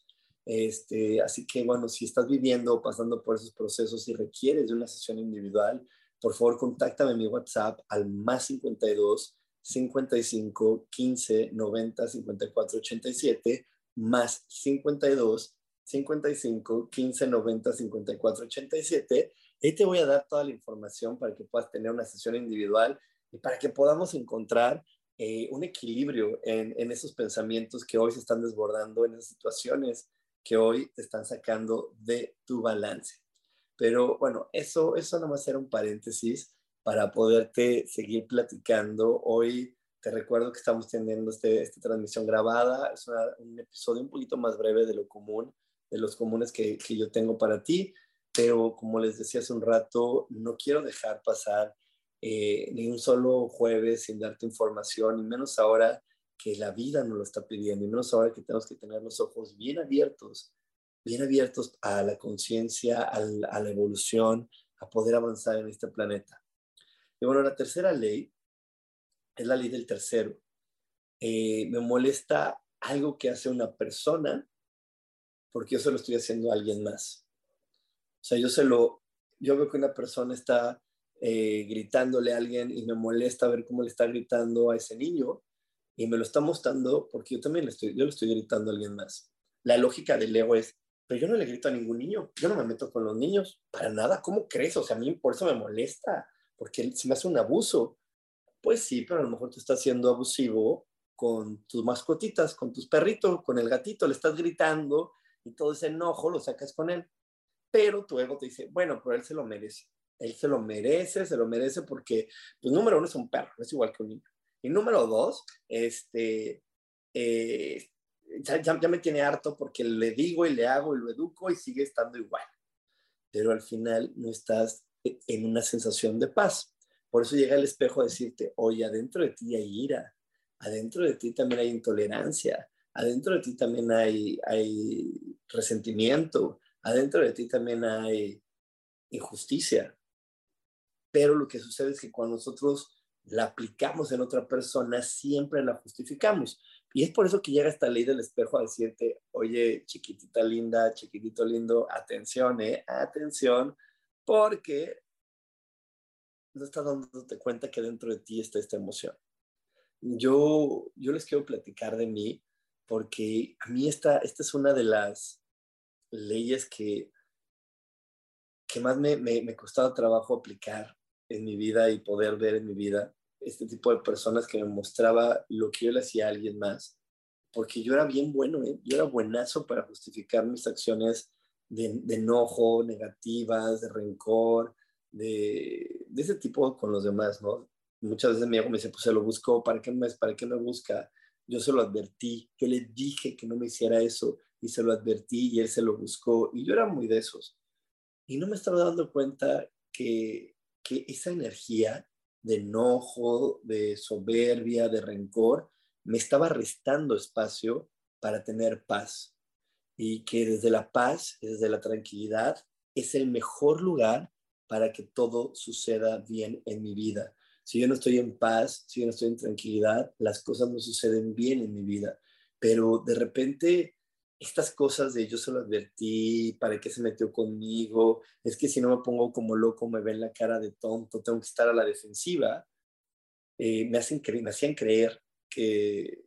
Este, 0.44 1.20
así 1.20 1.46
que 1.46 1.64
bueno, 1.64 1.88
si 1.88 2.06
estás 2.06 2.26
viviendo 2.26 2.74
o 2.74 2.82
pasando 2.82 3.22
por 3.22 3.36
esos 3.36 3.52
procesos 3.52 4.08
y 4.08 4.14
requieres 4.14 4.68
de 4.68 4.74
una 4.74 4.86
sesión 4.86 5.18
individual, 5.18 5.86
por 6.20 6.34
favor 6.34 6.56
contáctame 6.58 7.12
en 7.12 7.18
mi 7.18 7.26
WhatsApp 7.26 7.80
al 7.88 8.08
más 8.08 8.46
52 8.46 9.36
55 9.60 10.88
15 10.90 11.50
90 11.52 12.08
54 12.08 12.78
87 12.78 13.66
más 13.96 14.44
52 14.48 15.54
55 15.84 16.88
15 16.90 17.26
90 17.26 17.72
54 17.72 18.44
87. 18.44 19.32
Ahí 19.62 19.74
te 19.74 19.84
voy 19.84 19.98
a 19.98 20.06
dar 20.06 20.26
toda 20.28 20.44
la 20.44 20.50
información 20.50 21.18
para 21.18 21.34
que 21.34 21.44
puedas 21.44 21.70
tener 21.70 21.90
una 21.90 22.04
sesión 22.04 22.36
individual 22.36 22.98
y 23.32 23.38
para 23.38 23.58
que 23.58 23.68
podamos 23.68 24.14
encontrar 24.14 24.84
eh, 25.18 25.48
un 25.50 25.64
equilibrio 25.64 26.40
en, 26.44 26.74
en, 26.78 26.92
esos 26.92 27.12
pensamientos 27.12 27.84
que 27.84 27.98
hoy 27.98 28.12
se 28.12 28.20
están 28.20 28.40
desbordando, 28.40 29.04
en 29.04 29.14
esas 29.14 29.26
situaciones 29.26 30.08
que 30.44 30.56
hoy 30.56 30.90
te 30.94 31.02
están 31.02 31.26
sacando 31.26 31.94
de 31.98 32.36
tu 32.46 32.62
balance. 32.62 33.16
Pero 33.76 34.16
bueno, 34.18 34.48
eso, 34.52 34.96
eso 34.96 35.18
nomás 35.18 35.46
era 35.48 35.58
un 35.58 35.68
paréntesis 35.68 36.54
para 36.82 37.10
poderte 37.10 37.86
seguir 37.86 38.26
platicando. 38.26 39.20
Hoy 39.24 39.76
te 40.00 40.10
recuerdo 40.10 40.52
que 40.52 40.58
estamos 40.58 40.88
teniendo 40.88 41.30
este, 41.30 41.62
esta 41.62 41.80
transmisión 41.80 42.26
grabada. 42.26 42.92
Es 42.92 43.06
un 43.38 43.58
episodio 43.58 44.02
un 44.02 44.08
poquito 44.08 44.36
más 44.36 44.56
breve 44.56 44.86
de 44.86 44.94
lo 44.94 45.06
común, 45.06 45.52
de 45.90 45.98
los 45.98 46.16
comunes 46.16 46.52
que, 46.52 46.78
que 46.78 46.96
yo 46.96 47.10
tengo 47.10 47.36
para 47.36 47.62
ti. 47.62 47.92
Pero 48.32 48.74
como 48.76 49.00
les 49.00 49.18
decía 49.18 49.40
hace 49.40 49.52
un 49.52 49.62
rato, 49.62 50.26
no 50.30 50.56
quiero 50.56 50.80
dejar 50.80 51.22
pasar 51.24 51.74
eh, 52.20 52.70
ni 52.72 52.88
un 52.88 52.98
solo 52.98 53.48
jueves 53.48 54.04
sin 54.04 54.18
darte 54.18 54.46
información, 54.46 55.18
y 55.18 55.22
menos 55.22 55.58
ahora 55.58 56.02
que 56.36 56.56
la 56.56 56.70
vida 56.70 57.04
nos 57.04 57.18
lo 57.18 57.22
está 57.22 57.46
pidiendo, 57.46 57.84
y 57.84 57.88
menos 57.88 58.12
ahora 58.14 58.32
que 58.32 58.42
tenemos 58.42 58.66
que 58.66 58.76
tener 58.76 59.02
los 59.02 59.20
ojos 59.20 59.56
bien 59.56 59.78
abiertos, 59.78 60.52
bien 61.04 61.22
abiertos 61.22 61.76
a 61.80 62.02
la 62.02 62.18
conciencia, 62.18 63.02
a, 63.02 63.20
la 63.20 63.70
evolución, 63.70 64.48
a 64.80 64.88
poder 64.88 65.16
avanzar 65.16 65.58
en 65.58 65.68
este 65.68 65.88
planeta. 65.88 66.42
Y 67.20 67.26
bueno, 67.26 67.42
la 67.42 67.56
tercera 67.56 67.92
ley 67.92 68.32
es 69.36 69.46
la 69.46 69.56
ley 69.56 69.68
del 69.68 69.86
tercero. 69.86 70.38
Eh, 71.20 71.68
me 71.70 71.80
molesta 71.80 72.60
algo 72.80 73.18
que 73.18 73.30
hace 73.30 73.48
una 73.48 73.74
persona 73.74 74.48
porque 75.52 75.74
yo 75.74 75.80
se 75.80 75.90
lo 75.90 75.96
estoy 75.96 76.14
haciendo 76.14 76.50
a 76.50 76.54
alguien 76.54 76.82
más. 76.82 77.26
O 78.20 78.24
sea, 78.24 78.38
yo 78.38 78.48
se 78.48 78.64
lo, 78.64 79.02
yo 79.40 79.56
veo 79.56 79.68
que 79.68 79.76
una 79.76 79.94
persona 79.94 80.34
está 80.34 80.80
eh, 81.20 81.66
gritándole 81.68 82.32
a 82.32 82.36
alguien 82.36 82.70
y 82.70 82.86
me 82.86 82.94
molesta 82.94 83.48
ver 83.48 83.66
cómo 83.66 83.82
le 83.82 83.88
está 83.88 84.06
gritando 84.06 84.70
a 84.70 84.76
ese 84.76 84.96
niño 84.96 85.42
y 85.96 86.06
me 86.06 86.16
lo 86.16 86.22
está 86.22 86.40
mostrando 86.40 87.08
porque 87.10 87.34
yo 87.34 87.40
también 87.40 87.64
le 87.64 87.72
estoy, 87.72 87.92
yo 87.96 88.04
le 88.04 88.10
estoy 88.10 88.30
gritando 88.30 88.70
a 88.70 88.74
alguien 88.74 88.94
más. 88.94 89.32
La 89.64 89.76
lógica 89.76 90.16
del 90.16 90.36
ego 90.36 90.54
es, 90.54 90.78
pero 91.08 91.20
yo 91.20 91.26
no 91.26 91.34
le 91.34 91.44
grito 91.44 91.66
a 91.66 91.72
ningún 91.72 91.98
niño, 91.98 92.30
yo 92.40 92.48
no 92.48 92.54
me 92.54 92.64
meto 92.64 92.92
con 92.92 93.04
los 93.04 93.16
niños, 93.16 93.60
para 93.70 93.88
nada, 93.88 94.22
¿cómo 94.22 94.46
crees? 94.46 94.76
O 94.76 94.84
sea, 94.84 94.94
a 94.94 94.98
mí 95.00 95.10
por 95.12 95.34
eso 95.34 95.44
me 95.44 95.54
molesta, 95.54 96.28
porque 96.56 96.92
si 96.92 97.08
me 97.08 97.14
hace 97.14 97.26
un 97.26 97.36
abuso. 97.36 97.98
Pues 98.60 98.80
sí, 98.80 99.02
pero 99.02 99.20
a 99.20 99.22
lo 99.22 99.30
mejor 99.30 99.50
tú 99.50 99.58
estás 99.58 99.80
siendo 99.80 100.10
abusivo 100.10 100.88
con 101.16 101.64
tus 101.64 101.84
mascotitas, 101.84 102.54
con 102.54 102.72
tus 102.72 102.88
perritos, 102.88 103.42
con 103.42 103.58
el 103.58 103.68
gatito, 103.68 104.06
le 104.06 104.14
estás 104.14 104.36
gritando 104.36 105.14
y 105.44 105.52
todo 105.52 105.72
ese 105.72 105.88
enojo 105.88 106.30
lo 106.30 106.38
sacas 106.38 106.72
con 106.72 106.90
él. 106.90 107.04
Pero 107.70 108.04
tu 108.04 108.18
ego 108.20 108.36
te 108.36 108.46
dice, 108.46 108.68
bueno, 108.70 109.00
pero 109.02 109.16
él 109.16 109.24
se 109.24 109.34
lo 109.34 109.44
merece 109.44 109.88
él 110.18 110.34
se 110.34 110.48
lo 110.48 110.60
merece, 110.60 111.26
se 111.26 111.36
lo 111.36 111.46
merece 111.46 111.82
porque, 111.82 112.28
pues 112.60 112.72
número 112.72 112.98
uno 112.98 113.06
es 113.06 113.14
un 113.14 113.28
perro, 113.28 113.52
es 113.58 113.72
igual 113.72 113.92
que 113.92 114.02
un 114.02 114.08
niño. 114.10 114.24
Y 114.62 114.68
número 114.68 115.06
dos, 115.06 115.44
este, 115.68 116.62
eh, 117.14 117.90
ya, 118.40 118.60
ya, 118.60 118.88
me 118.88 118.98
tiene 118.98 119.22
harto 119.22 119.56
porque 119.56 119.84
le 119.84 120.12
digo 120.12 120.46
y 120.46 120.54
le 120.54 120.66
hago 120.66 120.94
y 120.94 120.98
lo 120.98 121.10
educo 121.10 121.50
y 121.50 121.56
sigue 121.56 121.82
estando 121.82 122.18
igual. 122.18 122.42
Pero 123.30 123.52
al 123.52 123.62
final 123.62 124.12
no 124.16 124.30
estás 124.30 124.84
en 125.04 125.46
una 125.46 125.62
sensación 125.62 126.18
de 126.18 126.28
paz. 126.28 126.74
Por 127.10 127.22
eso 127.22 127.36
llega 127.36 127.56
el 127.56 127.64
espejo 127.64 128.00
a 128.00 128.04
decirte, 128.04 128.52
oye, 128.56 128.84
adentro 128.84 129.22
de 129.22 129.30
ti 129.30 129.54
hay 129.54 129.84
ira, 129.84 130.14
adentro 130.58 131.04
de 131.04 131.14
ti 131.14 131.32
también 131.32 131.60
hay 131.60 131.68
intolerancia, 131.68 132.68
adentro 132.94 133.34
de 133.34 133.40
ti 133.40 133.56
también 133.56 133.90
hay, 133.90 134.38
hay 134.44 135.38
resentimiento, 135.48 136.60
adentro 136.82 137.20
de 137.20 137.32
ti 137.32 137.46
también 137.46 137.84
hay 137.84 138.42
injusticia. 139.10 139.97
Pero 141.18 141.34
lo 141.34 141.48
que 141.48 141.58
sucede 141.58 141.90
es 141.90 142.00
que 142.00 142.12
cuando 142.12 142.36
nosotros 142.36 142.92
la 143.24 143.42
aplicamos 143.42 144.12
en 144.12 144.20
otra 144.20 144.46
persona, 144.46 145.02
siempre 145.02 145.64
la 145.64 145.74
justificamos. 145.74 146.60
Y 146.94 147.02
es 147.02 147.10
por 147.10 147.26
eso 147.26 147.42
que 147.42 147.50
llega 147.50 147.68
esta 147.68 147.90
ley 147.90 148.04
del 148.04 148.20
espejo 148.20 148.56
a 148.56 148.62
decirte, 148.62 149.20
oye, 149.32 149.82
chiquitita 149.84 150.44
linda, 150.44 150.94
chiquitito 150.94 151.44
lindo, 151.44 151.88
atención, 151.90 152.60
¿eh? 152.60 152.84
Atención, 152.86 153.76
porque 154.24 155.02
no 156.54 156.64
estás 156.64 156.84
dándote 156.84 157.36
cuenta 157.36 157.68
que 157.68 157.82
dentro 157.82 158.10
de 158.10 158.20
ti 158.20 158.40
está 158.40 158.60
esta 158.60 158.76
emoción. 158.76 159.16
Yo, 160.00 160.86
yo 160.94 161.10
les 161.10 161.24
quiero 161.24 161.44
platicar 161.44 161.96
de 161.96 162.06
mí 162.06 162.44
porque 162.86 163.56
a 163.58 163.70
mí 163.70 163.88
esta, 163.88 164.18
esta 164.18 164.44
es 164.44 164.54
una 164.54 164.72
de 164.72 164.84
las 164.84 165.42
leyes 166.12 166.70
que, 166.70 167.10
que 168.68 168.78
más 168.78 168.96
me, 168.96 169.16
me, 169.16 169.42
me 169.42 169.56
costado 169.56 169.92
trabajo 169.92 170.36
aplicar 170.36 170.97
en 171.28 171.44
mi 171.44 171.56
vida 171.56 171.90
y 171.90 172.00
poder 172.00 172.36
ver 172.36 172.56
en 172.56 172.66
mi 172.66 172.74
vida 172.74 173.14
este 173.40 173.66
tipo 173.66 173.92
de 173.92 174.00
personas 174.00 174.46
que 174.46 174.58
me 174.58 174.68
mostraba 174.68 175.44
lo 175.48 175.70
que 175.70 175.86
yo 175.86 175.92
le 175.92 176.00
hacía 176.00 176.26
a 176.26 176.30
alguien 176.30 176.58
más. 176.58 176.98
Porque 177.52 177.82
yo 177.82 177.94
era 177.94 178.04
bien 178.04 178.32
bueno, 178.32 178.62
¿eh? 178.64 178.78
yo 178.84 178.96
era 178.96 179.04
buenazo 179.04 179.66
para 179.66 179.82
justificar 179.82 180.46
mis 180.46 180.66
acciones 180.66 181.32
de, 181.68 182.02
enojo, 182.08 182.82
negativas, 182.84 183.80
de 183.80 183.88
rencor, 183.88 184.74
de, 185.10 186.04
de, 186.08 186.22
ese 186.22 186.34
tipo 186.34 186.76
con 186.76 186.92
los 186.92 187.04
demás, 187.04 187.40
¿no? 187.42 187.70
Muchas 188.00 188.34
veces 188.34 188.48
mi 188.48 188.58
ego 188.58 188.70
me 188.70 188.78
dice, 188.78 188.90
pues 188.90 189.02
se 189.02 189.12
lo 189.12 189.22
buscó, 189.22 189.62
¿para 189.62 189.80
qué, 189.80 189.90
me, 189.90 190.08
¿para 190.10 190.36
qué 190.36 190.46
me 190.46 190.56
busca? 190.56 191.10
Yo 191.46 191.60
se 191.60 191.72
lo 191.72 191.82
advertí, 191.82 192.50
yo 192.58 192.68
le 192.68 192.80
dije 192.92 193.36
que 193.36 193.46
no 193.46 193.56
me 193.56 193.66
hiciera 193.66 194.00
eso 194.00 194.38
y 194.60 194.68
se 194.68 194.82
lo 194.82 194.92
advertí 194.92 195.50
y 195.52 195.60
él 195.60 195.68
se 195.68 195.82
lo 195.82 195.96
buscó 195.96 196.50
y 196.52 196.64
yo 196.64 196.74
era 196.74 196.86
muy 196.86 197.06
de 197.06 197.18
esos. 197.18 197.56
Y 198.26 198.36
no 198.36 198.46
me 198.46 198.56
estaba 198.56 198.84
dando 198.84 199.10
cuenta 199.10 199.68
que, 199.92 200.57
que 200.88 201.04
esa 201.06 201.30
energía 201.30 202.08
de 202.42 202.56
enojo, 202.56 203.60
de 203.62 203.96
soberbia, 203.96 204.88
de 204.88 205.02
rencor, 205.02 205.70
me 206.04 206.16
estaba 206.16 206.48
restando 206.48 207.14
espacio 207.14 207.90
para 208.20 208.42
tener 208.42 208.86
paz. 208.86 209.36
Y 209.96 210.24
que 210.24 210.46
desde 210.46 210.70
la 210.70 210.90
paz, 210.90 211.36
desde 211.42 211.68
la 211.68 211.80
tranquilidad, 211.80 212.56
es 212.94 213.14
el 213.14 213.30
mejor 213.30 213.82
lugar 213.82 214.32
para 214.66 214.92
que 214.92 215.02
todo 215.02 215.54
suceda 215.54 216.18
bien 216.18 216.62
en 216.64 216.82
mi 216.82 216.94
vida. 216.94 217.34
Si 217.64 217.80
yo 217.80 217.86
no 217.86 217.94
estoy 217.94 218.18
en 218.18 218.38
paz, 218.38 218.84
si 218.86 219.00
yo 219.00 219.06
no 219.06 219.10
estoy 219.10 219.28
en 219.28 219.36
tranquilidad, 219.36 220.14
las 220.18 220.42
cosas 220.42 220.70
no 220.70 220.78
suceden 220.78 221.34
bien 221.34 221.60
en 221.60 221.74
mi 221.74 221.82
vida. 221.82 222.18
Pero 222.58 223.02
de 223.04 223.14
repente 223.14 223.97
estas 224.38 224.72
cosas 224.74 225.14
de 225.14 225.26
yo 225.26 225.36
se 225.36 225.50
lo 225.50 225.60
advertí, 225.60 226.56
¿para 226.60 226.80
qué 226.80 226.90
se 226.90 227.02
metió 227.02 227.32
conmigo? 227.32 228.22
Es 228.44 228.56
que 228.56 228.68
si 228.68 228.80
no 228.80 228.96
me 228.96 229.02
pongo 229.02 229.32
como 229.32 229.56
loco, 229.56 229.88
me 229.88 230.00
ven 230.00 230.20
la 230.20 230.32
cara 230.32 230.60
de 230.60 230.72
tonto, 230.72 231.22
tengo 231.22 231.40
que 231.40 231.46
estar 231.46 231.68
a 231.68 231.72
la 231.72 231.84
defensiva, 231.84 232.64
eh, 233.58 233.88
me, 233.88 233.98
hacen 233.98 234.22
me 234.42 234.50
hacían 234.50 234.74
creer 234.74 235.20
que, 235.50 236.24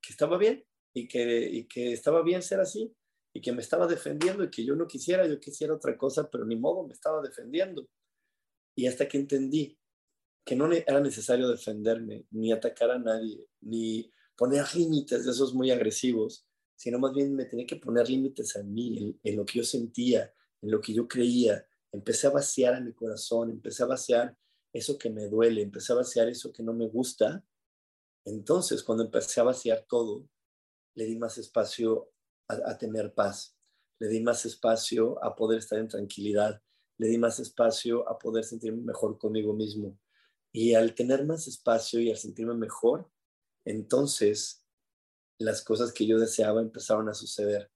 que 0.00 0.12
estaba 0.12 0.38
bien 0.38 0.64
y 0.94 1.08
que, 1.08 1.48
y 1.50 1.66
que 1.66 1.92
estaba 1.92 2.22
bien 2.22 2.42
ser 2.42 2.60
así 2.60 2.94
y 3.34 3.40
que 3.40 3.52
me 3.52 3.62
estaba 3.62 3.86
defendiendo 3.86 4.44
y 4.44 4.50
que 4.50 4.64
yo 4.64 4.76
no 4.76 4.86
quisiera, 4.86 5.26
yo 5.26 5.40
quisiera 5.40 5.74
otra 5.74 5.96
cosa, 5.96 6.30
pero 6.30 6.44
ni 6.44 6.56
modo, 6.56 6.86
me 6.86 6.92
estaba 6.92 7.22
defendiendo. 7.22 7.88
Y 8.76 8.86
hasta 8.86 9.08
que 9.08 9.18
entendí 9.18 9.78
que 10.44 10.54
no 10.54 10.70
era 10.70 11.00
necesario 11.00 11.48
defenderme, 11.48 12.26
ni 12.30 12.52
atacar 12.52 12.90
a 12.90 12.98
nadie, 12.98 13.48
ni 13.60 14.10
poner 14.36 14.64
límites 14.74 15.24
de 15.24 15.30
esos 15.30 15.54
muy 15.54 15.70
agresivos, 15.70 16.46
sino 16.82 16.98
más 16.98 17.14
bien 17.14 17.32
me 17.36 17.44
tenía 17.44 17.64
que 17.64 17.76
poner 17.76 18.10
límites 18.10 18.56
a 18.56 18.62
mí, 18.64 19.16
en, 19.22 19.36
lo 19.36 19.46
que 19.46 19.58
yo 19.60 19.64
sentía, 19.64 20.34
en 20.60 20.68
lo 20.68 20.80
que 20.80 20.92
yo 20.92 21.06
creía. 21.06 21.64
Empecé 21.92 22.26
a 22.26 22.30
vaciar 22.30 22.74
a 22.74 22.80
mi 22.80 22.92
corazón, 22.92 23.50
empecé 23.50 23.84
a 23.84 23.86
vaciar 23.86 24.36
eso 24.72 24.98
que 24.98 25.08
me 25.08 25.28
duele, 25.28 25.62
empecé 25.62 25.92
a 25.92 25.96
vaciar 25.96 26.28
eso 26.28 26.52
que 26.52 26.64
no 26.64 26.72
me 26.72 26.88
gusta. 26.88 27.44
Entonces, 28.24 28.82
cuando 28.82 29.04
empecé 29.04 29.40
a 29.40 29.44
vaciar 29.44 29.86
todo, 29.88 30.28
le 30.96 31.04
di 31.04 31.14
más 31.14 31.38
espacio 31.38 32.10
a, 32.48 32.76
tener 32.76 33.14
paz, 33.14 33.56
le 34.00 34.08
di 34.08 34.20
más 34.20 34.44
espacio 34.44 35.24
a 35.24 35.36
poder 35.36 35.60
estar 35.60 35.78
en 35.78 35.86
tranquilidad, 35.86 36.60
le 36.98 37.06
di 37.06 37.16
más 37.16 37.38
espacio 37.38 38.08
a 38.08 38.18
poder 38.18 38.42
sentirme 38.42 38.82
mejor 38.82 39.18
conmigo 39.18 39.52
mismo. 39.52 40.00
Y 40.50 40.74
al 40.74 40.96
tener 40.96 41.24
más 41.26 41.46
espacio 41.46 42.00
y 42.00 42.10
al 42.10 42.16
sentirme 42.16 42.54
mejor, 42.54 43.08
entonces 43.64 44.61
las 45.44 45.62
cosas 45.62 45.92
que 45.92 46.06
yo 46.06 46.18
deseaba 46.18 46.60
empezaron 46.60 47.08
a 47.08 47.14
suceder. 47.14 47.70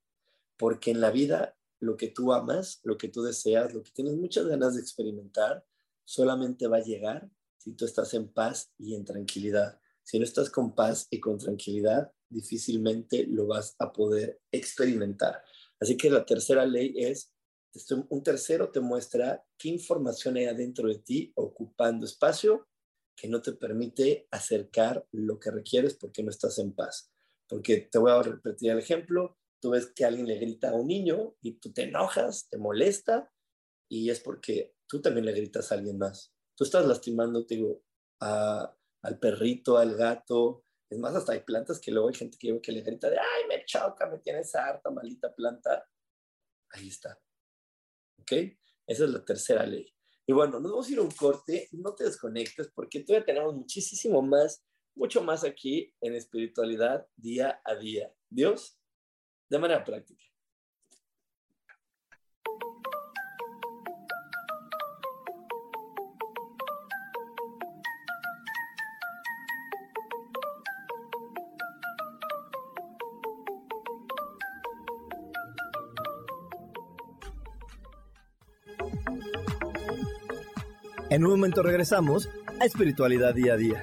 Porque 0.57 0.90
en 0.90 1.00
la 1.00 1.11
vida, 1.11 1.57
lo 1.81 1.96
que 1.96 2.09
tú 2.09 2.33
amas, 2.33 2.81
lo 2.83 2.96
que 2.96 3.09
tú 3.09 3.22
deseas, 3.22 3.74
lo 3.74 3.83
que 3.83 3.90
tienes 3.90 4.14
muchas 4.14 4.46
ganas 4.46 4.74
de 4.74 4.81
experimentar, 4.81 5.64
solamente 6.05 6.66
va 6.66 6.79
a 6.79 6.85
llegar 6.85 7.29
si 7.59 7.72
tú 7.72 7.85
estás 7.85 8.14
en 8.14 8.29
paz 8.29 8.72
y 8.79 8.94
en 8.94 9.05
tranquilidad. 9.05 9.81
Si 10.02 10.18
no 10.18 10.24
estás 10.24 10.50
con 10.50 10.74
paz 10.74 11.09
y 11.11 11.18
con 11.18 11.37
tranquilidad, 11.38 12.12
difícilmente 12.29 13.26
lo 13.26 13.46
vas 13.46 13.74
a 13.79 13.92
poder 13.92 14.40
experimentar. 14.52 15.42
Así 15.81 15.96
que 15.96 16.11
la 16.11 16.24
tercera 16.24 16.64
ley 16.64 16.94
es, 16.96 17.33
un 18.09 18.22
tercero 18.22 18.70
te 18.70 18.81
muestra 18.81 19.44
qué 19.59 19.68
información 19.68 20.37
hay 20.37 20.46
adentro 20.46 20.88
de 20.88 20.98
ti 20.98 21.33
ocupando 21.35 22.07
espacio 22.07 22.68
que 23.16 23.29
no 23.29 23.42
te 23.42 23.52
permite 23.52 24.29
acercar 24.31 25.07
lo 25.11 25.38
que 25.38 25.50
requieres 25.50 25.94
porque 25.94 26.22
no 26.22 26.31
estás 26.31 26.59
en 26.59 26.72
paz. 26.72 27.11
Porque 27.49 27.89
te 27.91 27.99
voy 27.99 28.11
a 28.11 28.23
repetir 28.23 28.71
el 28.71 28.79
ejemplo, 28.79 29.39
tú 29.61 29.71
ves 29.71 29.93
que 29.95 30.05
alguien 30.05 30.27
le 30.27 30.39
grita 30.39 30.71
a 30.71 30.75
un 30.75 30.87
niño 30.87 31.37
y 31.41 31.59
tú 31.59 31.73
te 31.73 31.85
enojas, 31.85 32.49
te 32.49 32.59
molesta, 32.59 33.33
y 33.89 34.11
es 34.11 34.21
porque 34.21 34.75
tú 34.87 35.01
también 35.01 35.27
le 35.27 35.33
gritas 35.33 35.71
a 35.71 35.77
alguien 35.77 35.99
más. 35.99 36.35
Tú 36.57 36.65
estás 36.65 36.87
lastimando, 36.87 37.43
digo, 37.43 37.83
al 38.21 39.19
perrito, 39.21 39.79
al 39.79 39.95
gato. 39.95 40.65
Es 40.89 40.99
más, 40.99 41.15
hasta 41.15 41.33
hay 41.33 41.41
plantas 41.41 41.81
que 41.81 41.91
luego 41.91 42.09
hay 42.09 42.15
gente 42.15 42.39
que, 42.39 42.61
que 42.61 42.73
le 42.73 42.83
grita 42.83 43.11
de, 43.11 43.19
ay, 43.19 43.49
me 43.49 43.65
choca, 43.65 44.09
me 44.09 44.19
tienes 44.19 44.55
harta, 44.55 44.91
maldita 44.91 45.35
planta. 45.35 45.89
Ahí 46.71 46.89
está. 46.89 47.21
¿Ok? 48.21 48.33
Esa 48.87 49.05
es 49.05 49.11
la 49.11 49.25
tercera 49.25 49.67
ley. 49.67 49.93
Y 50.27 50.33
bueno, 50.33 50.59
nos 50.59 50.71
vamos 50.71 50.89
a 50.89 50.93
ir 50.93 50.99
a 50.99 51.03
un 51.03 51.11
corte. 51.11 51.69
No 51.73 51.95
te 51.95 52.05
desconectes 52.05 52.69
porque 52.75 53.01
todavía 53.01 53.27
tenemos 53.27 53.55
muchísimo 53.55 54.23
más 54.23 54.65
mucho 54.97 55.23
más 55.23 55.45
aquí 55.45 55.95
en 56.01 56.15
espiritualidad 56.15 57.07
día 57.17 57.61
a 57.65 57.75
día. 57.77 58.13
Dios, 58.29 58.79
de 59.49 59.59
manera 59.59 59.85
práctica. 59.85 60.25
En 81.09 81.25
un 81.25 81.31
momento 81.31 81.63
regresamos 81.63 82.29
a 82.61 82.65
Espiritualidad 82.67 83.33
Día 83.33 83.55
a 83.55 83.57
Día. 83.57 83.83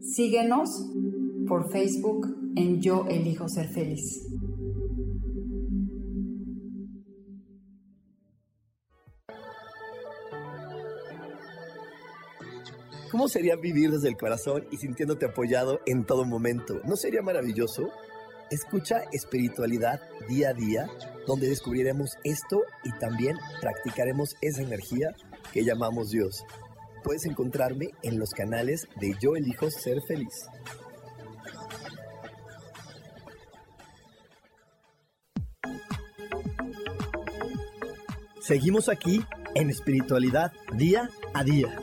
Síguenos 0.00 0.86
por 1.46 1.70
Facebook 1.70 2.34
en 2.56 2.80
Yo 2.80 3.06
Elijo 3.08 3.48
Ser 3.50 3.68
Feliz. 3.68 4.26
¿Cómo 13.10 13.28
sería 13.28 13.56
vivir 13.56 13.90
desde 13.90 14.08
el 14.08 14.16
corazón 14.16 14.64
y 14.70 14.78
sintiéndote 14.78 15.26
apoyado 15.26 15.80
en 15.84 16.06
todo 16.06 16.24
momento? 16.24 16.80
¿No 16.84 16.96
sería 16.96 17.20
maravilloso? 17.20 17.90
Escucha 18.50 19.02
espiritualidad 19.12 20.00
día 20.28 20.50
a 20.50 20.54
día, 20.54 20.88
donde 21.26 21.48
descubriremos 21.48 22.16
esto 22.24 22.62
y 22.84 22.92
también 22.98 23.36
practicaremos 23.60 24.36
esa 24.40 24.62
energía 24.62 25.14
que 25.52 25.64
llamamos 25.64 26.10
Dios 26.10 26.44
puedes 27.02 27.26
encontrarme 27.26 27.90
en 28.02 28.18
los 28.18 28.30
canales 28.30 28.88
de 28.96 29.14
Yo 29.20 29.36
Elijo 29.36 29.70
Ser 29.70 30.02
Feliz. 30.02 30.46
Seguimos 38.40 38.88
aquí 38.88 39.24
en 39.54 39.70
espiritualidad 39.70 40.52
día 40.72 41.08
a 41.34 41.44
día. 41.44 41.76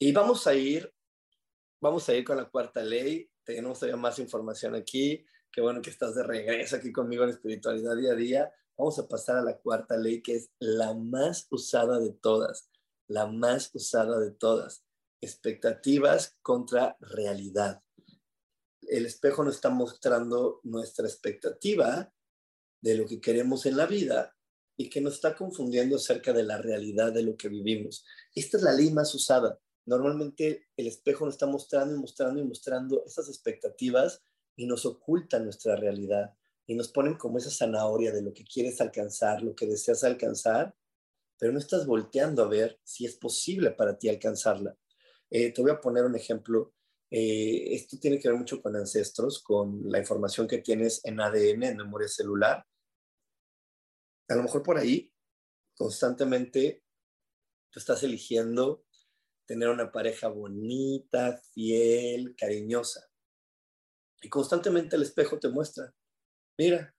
Y 0.00 0.12
vamos 0.12 0.46
a 0.46 0.54
ir 0.54 0.90
vamos 1.80 2.08
a 2.08 2.14
ir 2.14 2.24
con 2.24 2.36
la 2.36 2.48
cuarta 2.48 2.82
ley. 2.82 3.30
Tenemos 3.44 3.78
todavía 3.78 3.96
más 3.96 4.18
información 4.18 4.74
aquí. 4.74 5.24
Qué 5.50 5.60
bueno 5.60 5.80
que 5.80 5.90
estás 5.90 6.14
de 6.14 6.22
regreso 6.22 6.76
aquí 6.76 6.92
conmigo 6.92 7.24
en 7.24 7.30
espiritualidad 7.30 7.96
día 7.96 8.12
a 8.12 8.16
día. 8.16 8.52
Vamos 8.76 8.98
a 8.98 9.08
pasar 9.08 9.36
a 9.36 9.42
la 9.42 9.58
cuarta 9.58 9.96
ley, 9.96 10.22
que 10.22 10.36
es 10.36 10.50
la 10.58 10.94
más 10.94 11.46
usada 11.50 11.98
de 11.98 12.12
todas, 12.12 12.70
la 13.08 13.26
más 13.26 13.70
usada 13.74 14.18
de 14.18 14.30
todas. 14.30 14.84
Expectativas 15.20 16.36
contra 16.42 16.96
realidad. 17.00 17.82
El 18.82 19.06
espejo 19.06 19.42
nos 19.42 19.56
está 19.56 19.70
mostrando 19.70 20.60
nuestra 20.62 21.06
expectativa 21.06 22.12
de 22.80 22.94
lo 22.96 23.06
que 23.06 23.20
queremos 23.20 23.66
en 23.66 23.76
la 23.76 23.86
vida 23.86 24.36
y 24.76 24.88
que 24.88 25.00
nos 25.00 25.14
está 25.14 25.34
confundiendo 25.34 25.96
acerca 25.96 26.32
de 26.32 26.44
la 26.44 26.58
realidad 26.58 27.12
de 27.12 27.22
lo 27.22 27.36
que 27.36 27.48
vivimos. 27.48 28.04
Esta 28.32 28.58
es 28.58 28.62
la 28.62 28.72
ley 28.72 28.92
más 28.92 29.12
usada. 29.14 29.58
Normalmente 29.88 30.68
el 30.76 30.86
espejo 30.86 31.24
nos 31.24 31.36
está 31.36 31.46
mostrando 31.46 31.94
y 31.94 31.98
mostrando 31.98 32.38
y 32.38 32.44
mostrando 32.44 33.06
esas 33.06 33.26
expectativas 33.28 34.22
y 34.54 34.66
nos 34.66 34.84
oculta 34.84 35.38
nuestra 35.38 35.76
realidad 35.76 36.34
y 36.66 36.74
nos 36.74 36.88
ponen 36.88 37.14
como 37.14 37.38
esa 37.38 37.50
zanahoria 37.50 38.12
de 38.12 38.20
lo 38.20 38.34
que 38.34 38.44
quieres 38.44 38.82
alcanzar, 38.82 39.42
lo 39.42 39.54
que 39.54 39.64
deseas 39.64 40.04
alcanzar, 40.04 40.76
pero 41.38 41.52
no 41.52 41.58
estás 41.58 41.86
volteando 41.86 42.42
a 42.42 42.48
ver 42.48 42.78
si 42.84 43.06
es 43.06 43.16
posible 43.16 43.70
para 43.70 43.96
ti 43.96 44.10
alcanzarla. 44.10 44.76
Eh, 45.30 45.54
te 45.54 45.62
voy 45.62 45.70
a 45.70 45.80
poner 45.80 46.04
un 46.04 46.16
ejemplo. 46.16 46.74
Eh, 47.10 47.74
esto 47.74 47.96
tiene 47.98 48.18
que 48.18 48.28
ver 48.28 48.36
mucho 48.36 48.60
con 48.60 48.76
ancestros, 48.76 49.42
con 49.42 49.90
la 49.90 50.00
información 50.00 50.46
que 50.46 50.58
tienes 50.58 51.02
en 51.04 51.18
ADN, 51.18 51.62
en 51.62 51.76
memoria 51.78 52.08
celular. 52.08 52.62
A 54.28 54.34
lo 54.34 54.42
mejor 54.42 54.62
por 54.62 54.76
ahí, 54.76 55.10
constantemente, 55.74 56.82
tú 57.70 57.80
estás 57.80 58.02
eligiendo 58.02 58.84
tener 59.48 59.70
una 59.70 59.90
pareja 59.90 60.28
bonita, 60.28 61.40
fiel, 61.52 62.36
cariñosa. 62.36 63.08
Y 64.20 64.28
constantemente 64.28 64.94
el 64.94 65.02
espejo 65.02 65.38
te 65.38 65.48
muestra, 65.48 65.94
mira, 66.58 66.94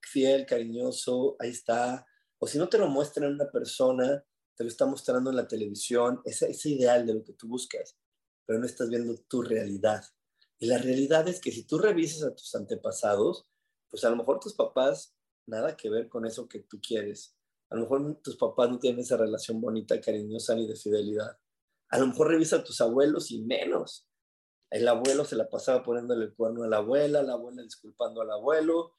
fiel, 0.00 0.46
cariñoso, 0.46 1.36
ahí 1.38 1.50
está. 1.50 2.06
O 2.38 2.46
si 2.46 2.56
no 2.56 2.70
te 2.70 2.78
lo 2.78 2.88
muestra 2.88 3.26
en 3.26 3.34
una 3.34 3.50
persona, 3.50 4.24
te 4.56 4.64
lo 4.64 4.68
está 4.68 4.86
mostrando 4.86 5.28
en 5.28 5.36
la 5.36 5.46
televisión, 5.46 6.22
ese, 6.24 6.50
ese 6.50 6.70
ideal 6.70 7.06
de 7.06 7.12
lo 7.12 7.22
que 7.22 7.34
tú 7.34 7.46
buscas, 7.46 7.98
pero 8.46 8.58
no 8.58 8.64
estás 8.64 8.88
viendo 8.88 9.14
tu 9.28 9.42
realidad. 9.42 10.02
Y 10.58 10.66
la 10.66 10.78
realidad 10.78 11.28
es 11.28 11.42
que 11.42 11.52
si 11.52 11.64
tú 11.64 11.78
revisas 11.78 12.22
a 12.22 12.34
tus 12.34 12.54
antepasados, 12.54 13.46
pues 13.90 14.02
a 14.04 14.10
lo 14.10 14.16
mejor 14.16 14.40
tus 14.40 14.54
papás 14.54 15.14
nada 15.46 15.76
que 15.76 15.90
ver 15.90 16.08
con 16.08 16.24
eso 16.24 16.48
que 16.48 16.60
tú 16.60 16.80
quieres. 16.80 17.36
A 17.68 17.76
lo 17.76 17.82
mejor 17.82 18.18
tus 18.22 18.36
papás 18.36 18.70
no 18.70 18.78
tienen 18.78 19.00
esa 19.00 19.18
relación 19.18 19.60
bonita, 19.60 20.00
cariñosa 20.00 20.54
ni 20.54 20.66
de 20.66 20.76
fidelidad. 20.76 21.38
A 21.92 21.98
lo 21.98 22.06
mejor 22.06 22.28
revisa 22.28 22.56
a 22.56 22.64
tus 22.64 22.80
abuelos 22.80 23.30
y 23.30 23.42
menos. 23.42 24.08
El 24.70 24.88
abuelo 24.88 25.26
se 25.26 25.36
la 25.36 25.50
pasaba 25.50 25.82
poniéndole 25.82 26.24
el 26.24 26.34
cuerno 26.34 26.64
a 26.64 26.66
la 26.66 26.78
abuela, 26.78 27.22
la 27.22 27.34
abuela 27.34 27.62
disculpando 27.62 28.22
al 28.22 28.30
abuelo, 28.30 28.96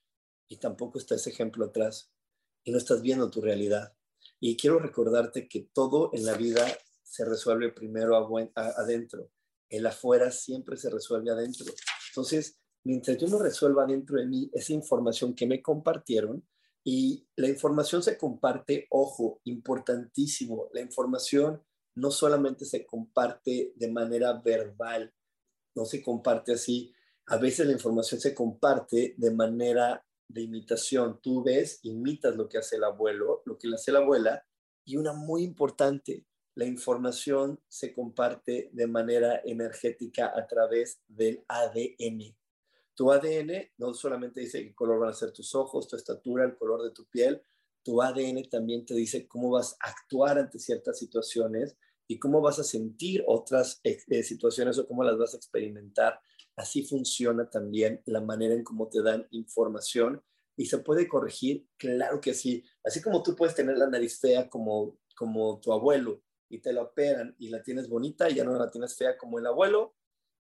y 0.48 0.58
tampoco 0.58 1.00
está 1.00 1.16
ese 1.16 1.32
ejemplo 1.32 1.66
atrás. 1.66 2.14
Y 2.64 2.72
no 2.72 2.78
estás 2.78 3.02
viendo 3.02 3.32
tu 3.32 3.42
realidad. 3.42 3.96
Y 4.40 4.56
quiero 4.56 4.78
recordarte 4.78 5.48
que 5.48 5.70
todo 5.74 6.12
en 6.14 6.24
la 6.24 6.36
vida 6.36 6.68
se 7.02 7.26
resuelve 7.26 7.72
primero 7.72 8.16
adentro. 8.56 9.32
El 9.70 9.88
afuera 9.88 10.30
siempre 10.30 10.78
se 10.78 10.92
resuelve 10.92 11.32
adentro. 11.32 11.66
Entonces, 12.12 12.60
mientras 12.84 13.18
yo 13.18 13.28
no 13.28 13.40
resuelva 13.40 13.88
dentro 13.88 14.20
de 14.20 14.28
mí 14.28 14.52
esa 14.54 14.74
información 14.74 15.34
que 15.34 15.48
me 15.48 15.64
compartieron, 15.64 16.48
y 16.84 17.28
la 17.38 17.48
información 17.48 18.04
se 18.04 18.18
comparte, 18.20 18.86
ojo, 18.92 19.42
importantísimo, 19.46 20.70
la 20.74 20.82
información 20.82 21.64
no 21.96 22.12
solamente 22.12 22.66
se 22.66 22.86
comparte 22.86 23.74
de 23.76 23.92
manera 23.92 24.34
verbal, 24.34 25.14
no 25.76 25.86
se 25.86 26.02
comparte 26.02 26.54
así. 26.54 26.94
A 27.28 27.38
veces 27.38 27.68
la 27.68 27.74
información 27.74 28.20
se 28.20 28.34
comparte 28.34 29.16
de 29.18 29.32
manera 29.32 30.06
de 30.28 30.42
imitación. 30.42 31.20
Tú 31.22 31.44
ves, 31.44 31.80
imitas 31.84 32.36
lo 32.36 32.50
que 32.50 32.58
hace 32.58 32.76
el 32.78 32.84
abuelo, 32.84 33.42
lo 33.46 33.58
que 33.58 33.68
le 33.68 33.76
hace 33.76 33.92
la 33.92 34.00
abuela. 34.00 34.46
Y 34.86 34.98
una 34.98 35.14
muy 35.14 35.44
importante, 35.44 36.26
la 36.56 36.66
información 36.66 37.60
se 37.68 37.94
comparte 37.94 38.70
de 38.74 38.88
manera 38.88 39.42
energética 39.44 40.32
a 40.36 40.46
través 40.48 41.02
del 41.08 41.44
ADN. 41.48 42.36
Tu 42.96 43.12
ADN 43.12 43.72
no 43.78 43.94
solamente 43.94 44.42
dice 44.42 44.64
qué 44.64 44.76
color 44.76 45.00
van 45.00 45.10
a 45.10 45.14
ser 45.14 45.32
tus 45.32 45.56
ojos, 45.56 45.88
tu 45.88 45.96
estatura, 45.96 46.46
el 46.46 46.56
color 46.56 46.84
de 46.84 46.92
tu 46.92 47.06
piel, 47.06 47.42
tu 47.84 48.02
ADN 48.02 48.50
también 48.50 48.86
te 48.86 48.96
dice 48.96 49.28
cómo 49.28 49.52
vas 49.52 49.76
a 49.82 49.90
actuar 49.90 50.38
ante 50.38 50.60
ciertas 50.60 50.98
situaciones 50.98 51.78
y 52.08 52.20
cómo 52.20 52.42
vas 52.42 52.60
a 52.60 52.64
sentir 52.64 53.24
otras 53.28 53.80
eh, 53.84 54.24
situaciones 54.24 54.78
o 54.78 54.88
cómo 54.88 55.04
las 55.04 55.18
vas 55.18 55.34
a 55.34 55.38
experimentar. 55.38 56.20
Así 56.56 56.84
funciona 56.84 57.50
también 57.50 58.02
la 58.06 58.22
manera 58.22 58.54
en 58.54 58.64
cómo 58.64 58.90
te 58.90 59.02
dan 59.02 59.28
información 59.32 60.22
y 60.56 60.68
se 60.68 60.80
puede 60.80 61.08
corregir, 61.08 61.68
claro 61.78 62.22
que 62.22 62.34
sí. 62.34 62.64
Así 62.84 63.02
como 63.02 63.24
tú 63.24 63.36
puedes 63.36 63.56
tener 63.56 63.78
la 63.78 63.90
nariz 63.90 64.20
fea 64.20 64.50
como, 64.50 65.00
como 65.16 65.60
tu 65.60 65.74
abuelo 65.74 66.22
y 66.50 66.60
te 66.60 66.74
la 66.74 66.84
operan 66.84 67.36
y 67.40 67.50
la 67.50 67.64
tienes 67.64 67.90
bonita 67.90 68.30
y 68.30 68.36
ya 68.36 68.44
no 68.44 68.54
la 68.54 68.70
tienes 68.70 68.96
fea 68.96 69.18
como 69.18 69.40
el 69.40 69.48
abuelo, 69.48 69.96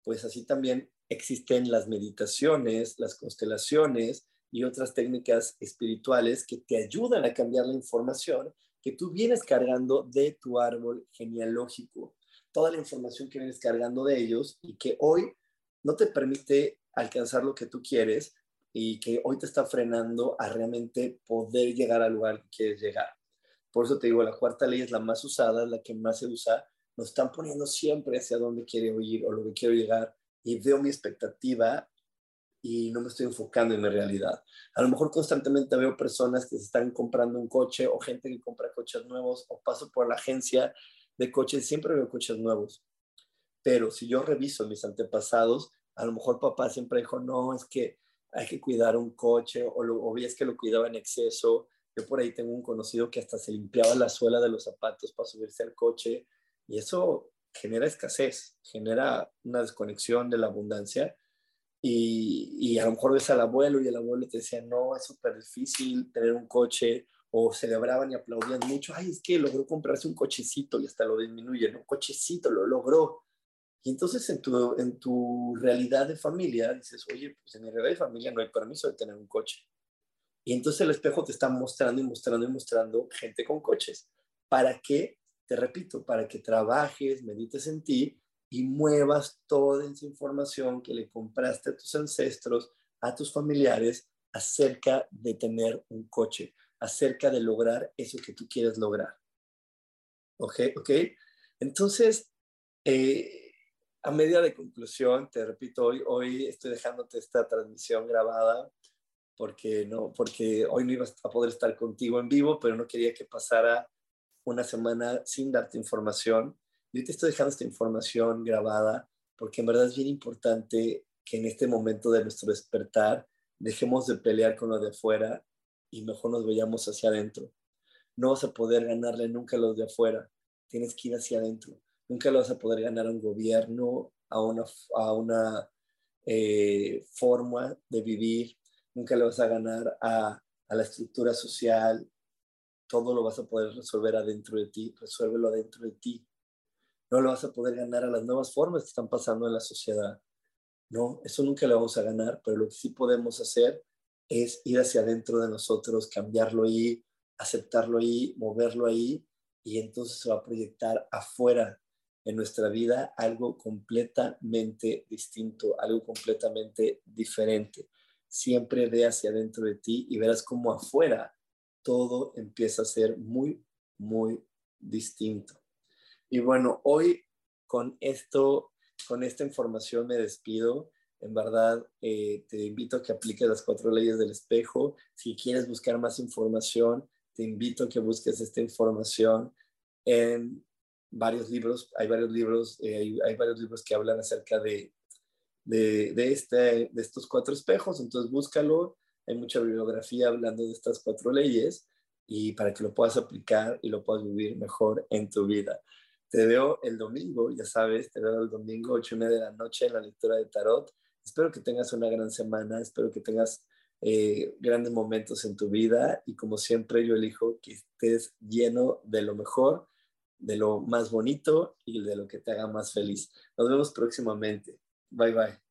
pues 0.04 0.26
así 0.26 0.46
también 0.46 0.92
existen 1.10 1.72
las 1.72 1.88
meditaciones, 1.88 3.00
las 3.00 3.16
constelaciones 3.16 4.28
y 4.52 4.64
otras 4.64 4.94
técnicas 4.94 5.56
espirituales 5.60 6.46
que 6.46 6.58
te 6.58 6.84
ayudan 6.84 7.24
a 7.26 7.34
cambiar 7.34 7.66
la 7.66 7.74
información 7.74 8.54
que 8.82 8.94
tú 8.94 9.12
vienes 9.12 9.44
cargando 9.44 10.04
de 10.04 10.38
tu 10.42 10.60
árbol 10.60 11.08
genealógico, 11.12 12.16
toda 12.52 12.72
la 12.72 12.78
información 12.78 13.30
que 13.30 13.40
vienes 13.40 13.60
cargando 13.60 14.04
de 14.04 14.18
ellos 14.18 14.58
y 14.62 14.76
que 14.76 14.98
hoy 15.00 15.32
no 15.84 15.96
te 15.96 16.08
permite 16.08 16.80
alcanzar 16.94 17.44
lo 17.44 17.56
que 17.56 17.68
tú 17.68 17.82
quieres 17.82 18.34
y 18.74 19.00
que 19.00 19.22
hoy 19.24 19.38
te 19.38 19.46
está 19.46 19.66
frenando 19.66 20.36
a 20.40 20.50
realmente 20.50 21.20
poder 21.26 21.74
llegar 21.74 22.02
al 22.02 22.14
lugar 22.14 22.42
que 22.44 22.50
quieres 22.50 22.82
llegar. 22.82 23.08
Por 23.72 23.86
eso 23.86 24.00
te 24.00 24.08
digo, 24.08 24.24
la 24.24 24.36
cuarta 24.36 24.68
ley 24.68 24.82
es 24.82 24.92
la 24.92 25.00
más 25.00 25.24
usada, 25.24 25.64
es 25.64 25.70
la 25.70 25.82
que 25.82 25.94
más 25.94 26.20
se 26.20 26.28
usa. 26.28 26.66
Nos 26.98 27.10
están 27.10 27.32
poniendo 27.32 27.66
siempre 27.66 28.18
hacia 28.18 28.38
dónde 28.38 28.66
quiero 28.66 29.00
ir 29.00 29.26
o 29.26 29.32
lo 29.32 29.44
que 29.44 29.54
quiero 29.54 29.74
llegar 29.74 30.16
y 30.44 30.60
veo 30.60 30.82
mi 30.82 30.90
expectativa 30.90 31.88
y 32.62 32.92
no 32.92 33.02
me 33.02 33.08
estoy 33.08 33.26
enfocando 33.26 33.74
en 33.74 33.82
mi 33.82 33.90
realidad. 33.90 34.44
A 34.76 34.82
lo 34.82 34.90
mejor 34.90 35.10
constantemente 35.10 35.76
veo 35.76 35.98
personas 35.98 36.46
que 36.46 36.58
se 36.58 36.66
están 36.66 36.92
comprando 36.92 37.40
un 37.40 37.48
coche 37.48 37.88
o 37.88 38.00
gente 38.00 38.30
que 38.30 38.40
compra 38.40 38.72
coches 38.74 39.06
nuevos 39.06 39.46
o 39.50 39.60
paso 39.62 39.90
por 39.92 40.08
la 40.08 40.16
agencia 40.16 40.74
de 41.18 41.32
coches, 41.32 41.68
siempre 41.68 41.96
veo 41.96 42.10
coches 42.10 42.38
nuevos. 42.38 42.84
Pero 43.64 43.92
si 43.92 44.08
yo 44.08 44.24
reviso 44.24 44.68
mis 44.68 44.84
antepasados, 44.86 45.72
a 45.96 46.06
lo 46.06 46.14
mejor 46.14 46.40
papá 46.40 46.70
siempre 46.70 47.00
dijo, 47.00 47.20
no, 47.20 47.54
es 47.54 47.66
que 47.66 48.00
hay 48.32 48.48
que 48.48 48.62
cuidar 48.62 48.96
un 48.96 49.12
coche 49.16 49.64
o, 49.64 49.84
lo, 49.84 50.02
o 50.02 50.16
que 50.16 50.46
lo 50.46 50.56
cuidaba 50.56 50.88
en 50.88 50.96
exceso. 50.96 51.68
Yo 51.96 52.06
por 52.06 52.20
ahí 52.20 52.34
tengo 52.34 52.52
un 52.52 52.64
conocido 52.64 53.12
que 53.12 53.20
hasta 53.20 53.38
se 53.38 53.52
limpiaba 53.52 53.94
la 53.96 54.08
suela 54.08 54.40
de 54.40 54.50
los 54.50 54.64
zapatos 54.64 55.12
para 55.14 55.28
subirse 55.28 55.64
al 55.64 55.76
coche 55.76 56.28
y 56.68 56.78
eso 56.78 57.32
genera 57.54 57.86
escasez, 57.86 58.58
genera 58.64 59.30
una 59.44 59.62
desconexión 59.62 60.30
de 60.30 60.38
la 60.38 60.48
abundancia 60.48 61.16
y, 61.82 62.78
a 62.78 62.86
lo 62.86 62.92
mejor 62.92 63.14
ves 63.14 63.30
al 63.30 63.42
abuelo 63.42 63.82
y 63.82 63.88
el 63.88 63.96
abuelo 63.96 64.28
te 64.28 64.38
decía, 64.38 64.62
no, 64.62 64.96
es 64.96 65.06
súper 65.06 65.36
difícil 65.36 66.12
tener 66.12 66.34
un 66.34 66.48
coche, 66.48 67.08
o 67.32 67.54
celebraban 67.54 68.12
y 68.12 68.16
aplaudían 68.16 68.60
mucho, 68.68 68.94
ay, 68.96 69.10
es 69.10 69.22
que 69.22 69.40
logró 69.40 69.66
comprarse 69.66 70.08
un 70.08 70.14
cochecito 70.14 70.80
y 70.80 70.86
hasta 70.86 71.06
lo 71.06 71.18
disminuyen, 71.18 71.78
un 71.78 71.84
cochecito 71.84 72.52
lo 72.52 72.68
logró. 72.68 73.24
Y 73.84 73.92
entonces 73.92 74.30
en 74.30 74.42
tu, 74.42 74.76
en 74.78 75.00
tu 75.00 75.56
realidad 75.56 76.08
de 76.08 76.18
familia 76.18 76.74
dices, 76.74 77.06
oye, 77.12 77.38
pues 77.42 77.56
en 77.56 77.64
mi 77.64 77.72
realidad 77.72 77.92
de 77.92 78.06
familia 78.06 78.32
no 78.32 78.42
hay 78.42 78.50
permiso 78.50 78.90
de 78.90 78.96
tener 78.96 79.16
un 79.16 79.28
coche. 79.28 79.66
Y 80.44 80.54
entonces 80.54 80.82
el 80.82 80.92
espejo 80.92 81.24
te 81.24 81.32
está 81.32 81.48
mostrando 81.50 82.02
y 82.02 82.04
mostrando 82.04 82.46
y 82.46 82.52
mostrando 82.52 83.08
gente 83.10 83.46
con 83.46 83.62
coches. 83.62 84.10
¿Para 84.50 84.80
qué? 84.82 85.18
Te 85.46 85.56
repito, 85.56 86.04
para 86.04 86.28
que 86.28 86.40
trabajes, 86.40 87.24
medites 87.24 87.66
en 87.68 87.82
ti 87.82 88.21
y 88.54 88.64
muevas 88.64 89.42
toda 89.48 89.90
esa 89.90 90.06
información 90.06 90.82
que 90.82 90.94
le 90.94 91.10
compraste 91.10 91.70
a 91.70 91.76
tus 91.76 91.96
ancestros, 91.96 92.70
a 93.00 93.16
tus 93.16 93.32
familiares, 93.32 94.10
acerca 94.34 95.08
de 95.10 95.36
tener 95.36 95.86
un 95.88 96.10
coche, 96.10 96.54
acerca 96.82 97.30
de 97.30 97.40
lograr 97.40 97.94
eso 97.96 98.18
que 98.24 98.34
tú 98.34 98.48
quieres 98.50 98.78
lograr. 98.78 99.18
¿Ok? 100.38 100.60
¿Ok? 100.76 100.90
Entonces, 101.62 102.30
eh, 102.84 103.54
a 104.04 104.12
medida 104.12 104.42
de 104.42 104.54
conclusión, 104.54 105.30
te 105.32 105.46
repito, 105.46 105.86
hoy, 105.86 106.04
hoy 106.06 106.48
estoy 106.48 106.72
dejándote 106.72 107.20
esta 107.20 107.48
transmisión 107.48 108.06
grabada 108.06 108.70
porque, 109.38 109.86
no, 109.86 110.12
porque 110.12 110.66
hoy 110.70 110.84
no 110.84 110.92
ibas 110.92 111.16
a 111.24 111.30
poder 111.30 111.52
estar 111.52 111.74
contigo 111.78 112.20
en 112.20 112.28
vivo, 112.28 112.60
pero 112.60 112.76
no 112.76 112.86
quería 112.86 113.14
que 113.14 113.24
pasara 113.24 113.90
una 114.44 114.66
semana 114.66 115.22
sin 115.26 115.54
darte 115.54 115.78
información 115.78 116.58
yo 116.94 117.04
te 117.04 117.12
estoy 117.12 117.32
dejando 117.32 117.52
esta 117.52 117.64
información 117.64 118.44
grabada 118.44 119.10
porque 119.38 119.62
en 119.62 119.68
verdad 119.68 119.88
es 119.88 119.96
bien 119.96 120.08
importante 120.08 121.06
que 121.24 121.38
en 121.38 121.46
este 121.46 121.68
momento 121.68 122.12
de 122.12 122.22
nuestro 122.22 122.50
despertar 122.50 123.28
dejemos 123.60 124.08
de 124.08 124.18
pelear 124.18 124.56
con 124.56 124.70
lo 124.70 124.80
de 124.80 124.90
afuera 124.90 125.44
y 125.90 126.04
mejor 126.04 126.32
nos 126.32 126.46
vayamos 126.46 126.86
hacia 126.88 127.10
adentro. 127.10 127.52
No 128.16 128.32
vas 128.32 128.44
a 128.44 128.54
poder 128.54 128.86
ganarle 128.86 129.28
nunca 129.30 129.58
a 129.58 129.60
los 129.60 129.76
de 129.78 129.86
afuera, 129.86 130.30
tienes 130.68 130.96
que 130.96 131.10
ir 131.10 131.16
hacia 131.16 131.40
adentro. 131.40 131.80
nunca 132.08 132.30
le 132.30 132.38
vas 132.38 132.52
a 132.52 132.60
poder 132.60 132.82
ganar 132.82 133.08
a 133.08 133.12
un 133.12 133.22
gobierno, 133.22 134.12
a 134.30 134.42
una, 134.42 134.66
a 134.96 135.14
una 135.14 135.70
eh, 136.26 137.06
forma 137.14 137.78
de 137.90 138.02
vivir, 138.02 138.58
nunca 138.94 139.16
le 139.16 139.24
vas 139.24 139.40
a 139.40 139.48
ganar 139.48 139.98
a, 140.02 140.40
a 140.70 140.76
la 140.76 140.84
estructura 140.84 141.34
social, 141.34 142.06
todo 142.88 143.14
lo 143.16 143.24
vas 143.24 143.40
a 143.40 143.46
poder 143.46 143.74
resolver 143.74 144.16
adentro 144.18 144.58
de 144.60 144.68
ti, 144.68 144.94
resuélvelo 145.00 145.48
adentro 145.48 145.82
de 145.84 145.92
ti. 145.94 146.28
No 147.12 147.20
lo 147.20 147.30
vas 147.30 147.44
a 147.44 147.52
poder 147.52 147.76
ganar 147.76 148.06
a 148.06 148.10
las 148.10 148.24
nuevas 148.24 148.54
formas 148.54 148.84
que 148.84 148.88
están 148.88 149.10
pasando 149.10 149.46
en 149.46 149.54
la 149.54 149.60
sociedad. 149.60 150.22
No, 150.90 151.22
eso 151.24 151.44
nunca 151.44 151.68
lo 151.68 151.76
vamos 151.76 151.98
a 151.98 152.04
ganar, 152.04 152.42
pero 152.44 152.58
lo 152.58 152.66
que 152.66 152.76
sí 152.76 152.90
podemos 152.90 153.40
hacer 153.42 153.84
es 154.30 154.62
ir 154.64 154.80
hacia 154.80 155.02
adentro 155.02 155.40
de 155.40 155.50
nosotros, 155.50 156.08
cambiarlo 156.08 156.64
ahí, 156.64 157.04
aceptarlo 157.38 157.98
ahí, 157.98 158.34
moverlo 158.38 158.86
ahí, 158.86 159.26
y 159.64 159.80
entonces 159.80 160.20
se 160.20 160.30
va 160.30 160.36
a 160.36 160.44
proyectar 160.44 161.08
afuera 161.12 161.80
en 162.24 162.36
nuestra 162.36 162.70
vida 162.70 163.14
algo 163.18 163.58
completamente 163.58 165.06
distinto, 165.10 165.80
algo 165.80 166.06
completamente 166.06 167.02
diferente. 167.06 167.90
Siempre 168.28 168.88
ve 168.88 169.06
hacia 169.06 169.32
adentro 169.32 169.66
de 169.66 169.76
ti 169.76 170.08
y 170.10 170.18
verás 170.18 170.44
cómo 170.44 170.72
afuera 170.72 171.36
todo 171.84 172.34
empieza 172.38 172.84
a 172.84 172.86
ser 172.86 173.18
muy, 173.18 173.66
muy 173.98 174.42
distinto. 174.80 175.61
Y 176.32 176.40
bueno, 176.40 176.82
hoy 176.86 177.24
con 177.68 177.98
esto, 178.00 178.72
con 179.08 179.24
esta 179.24 179.44
información 179.44 180.08
me 180.08 180.16
despido. 180.16 180.90
En 181.20 181.36
verdad, 181.36 181.86
eh, 182.02 182.46
te 182.50 182.58
invito 182.66 182.98
a 182.98 183.04
que 183.04 183.12
apliques 183.12 183.48
las 183.48 183.62
cuatro 183.62 183.92
leyes 183.92 184.18
del 184.18 184.32
espejo. 184.32 184.96
Si 185.14 185.36
quieres 185.36 185.68
buscar 185.68 186.00
más 186.00 186.18
información, 186.18 187.08
te 187.36 187.44
invito 187.44 187.84
a 187.84 187.90
que 187.90 188.00
busques 188.00 188.42
esta 188.42 188.62
información 188.62 189.54
en 190.06 190.66
varios 191.12 191.52
libros. 191.52 191.92
Hay 191.98 192.08
varios 192.08 192.32
libros, 192.32 192.80
eh, 192.82 193.20
hay, 193.24 193.36
varios 193.36 193.60
libros 193.60 193.84
que 193.84 193.94
hablan 193.94 194.20
acerca 194.20 194.60
de, 194.60 194.92
de, 195.66 196.14
de, 196.14 196.32
este, 196.32 196.90
de 196.92 197.02
estos 197.02 197.28
cuatro 197.28 197.54
espejos. 197.54 198.00
Entonces, 198.00 198.32
búscalo 198.32 198.98
hay 199.28 199.36
mucha 199.36 199.60
bibliografía 199.60 200.28
hablando 200.28 200.64
de 200.64 200.72
estas 200.72 201.00
cuatro 201.00 201.32
leyes 201.32 201.88
y 202.28 202.54
para 202.54 202.74
que 202.74 202.84
lo 202.84 202.94
puedas 202.94 203.18
aplicar 203.18 203.80
y 203.82 203.90
lo 203.90 204.04
puedas 204.04 204.24
vivir 204.24 204.58
mejor 204.58 205.06
en 205.10 205.30
tu 205.30 205.46
vida. 205.46 205.82
Te 206.32 206.46
veo 206.46 206.80
el 206.82 206.98
domingo, 206.98 207.52
ya 207.52 207.66
sabes, 207.66 208.10
te 208.10 208.22
veo 208.22 208.44
el 208.44 208.50
domingo, 208.50 208.94
8 208.94 209.16
y 209.16 209.18
media 209.18 209.36
de 209.36 209.42
la 209.42 209.52
noche 209.52 209.88
en 209.88 209.94
la 209.94 210.00
lectura 210.00 210.38
de 210.38 210.46
Tarot. 210.46 210.90
Espero 211.22 211.52
que 211.52 211.60
tengas 211.60 211.92
una 211.92 212.10
gran 212.10 212.32
semana, 212.32 212.80
espero 212.80 213.12
que 213.12 213.20
tengas 213.20 213.66
eh, 214.00 214.56
grandes 214.62 214.94
momentos 214.94 215.44
en 215.44 215.58
tu 215.58 215.70
vida 215.70 216.24
y 216.26 216.38
como 216.38 216.58
siempre 216.58 217.06
yo 217.06 217.16
elijo 217.16 217.60
que 217.62 217.74
estés 217.74 218.34
lleno 218.40 219.02
de 219.04 219.24
lo 219.24 219.36
mejor, 219.36 219.90
de 220.40 220.56
lo 220.56 220.80
más 220.80 221.12
bonito 221.12 221.78
y 221.84 222.02
de 222.02 222.16
lo 222.16 222.30
que 222.30 222.40
te 222.40 222.54
haga 222.54 222.68
más 222.68 222.94
feliz. 222.94 223.30
Nos 223.58 223.70
vemos 223.70 223.92
próximamente. 223.92 224.80
Bye 225.10 225.34
bye. 225.34 225.71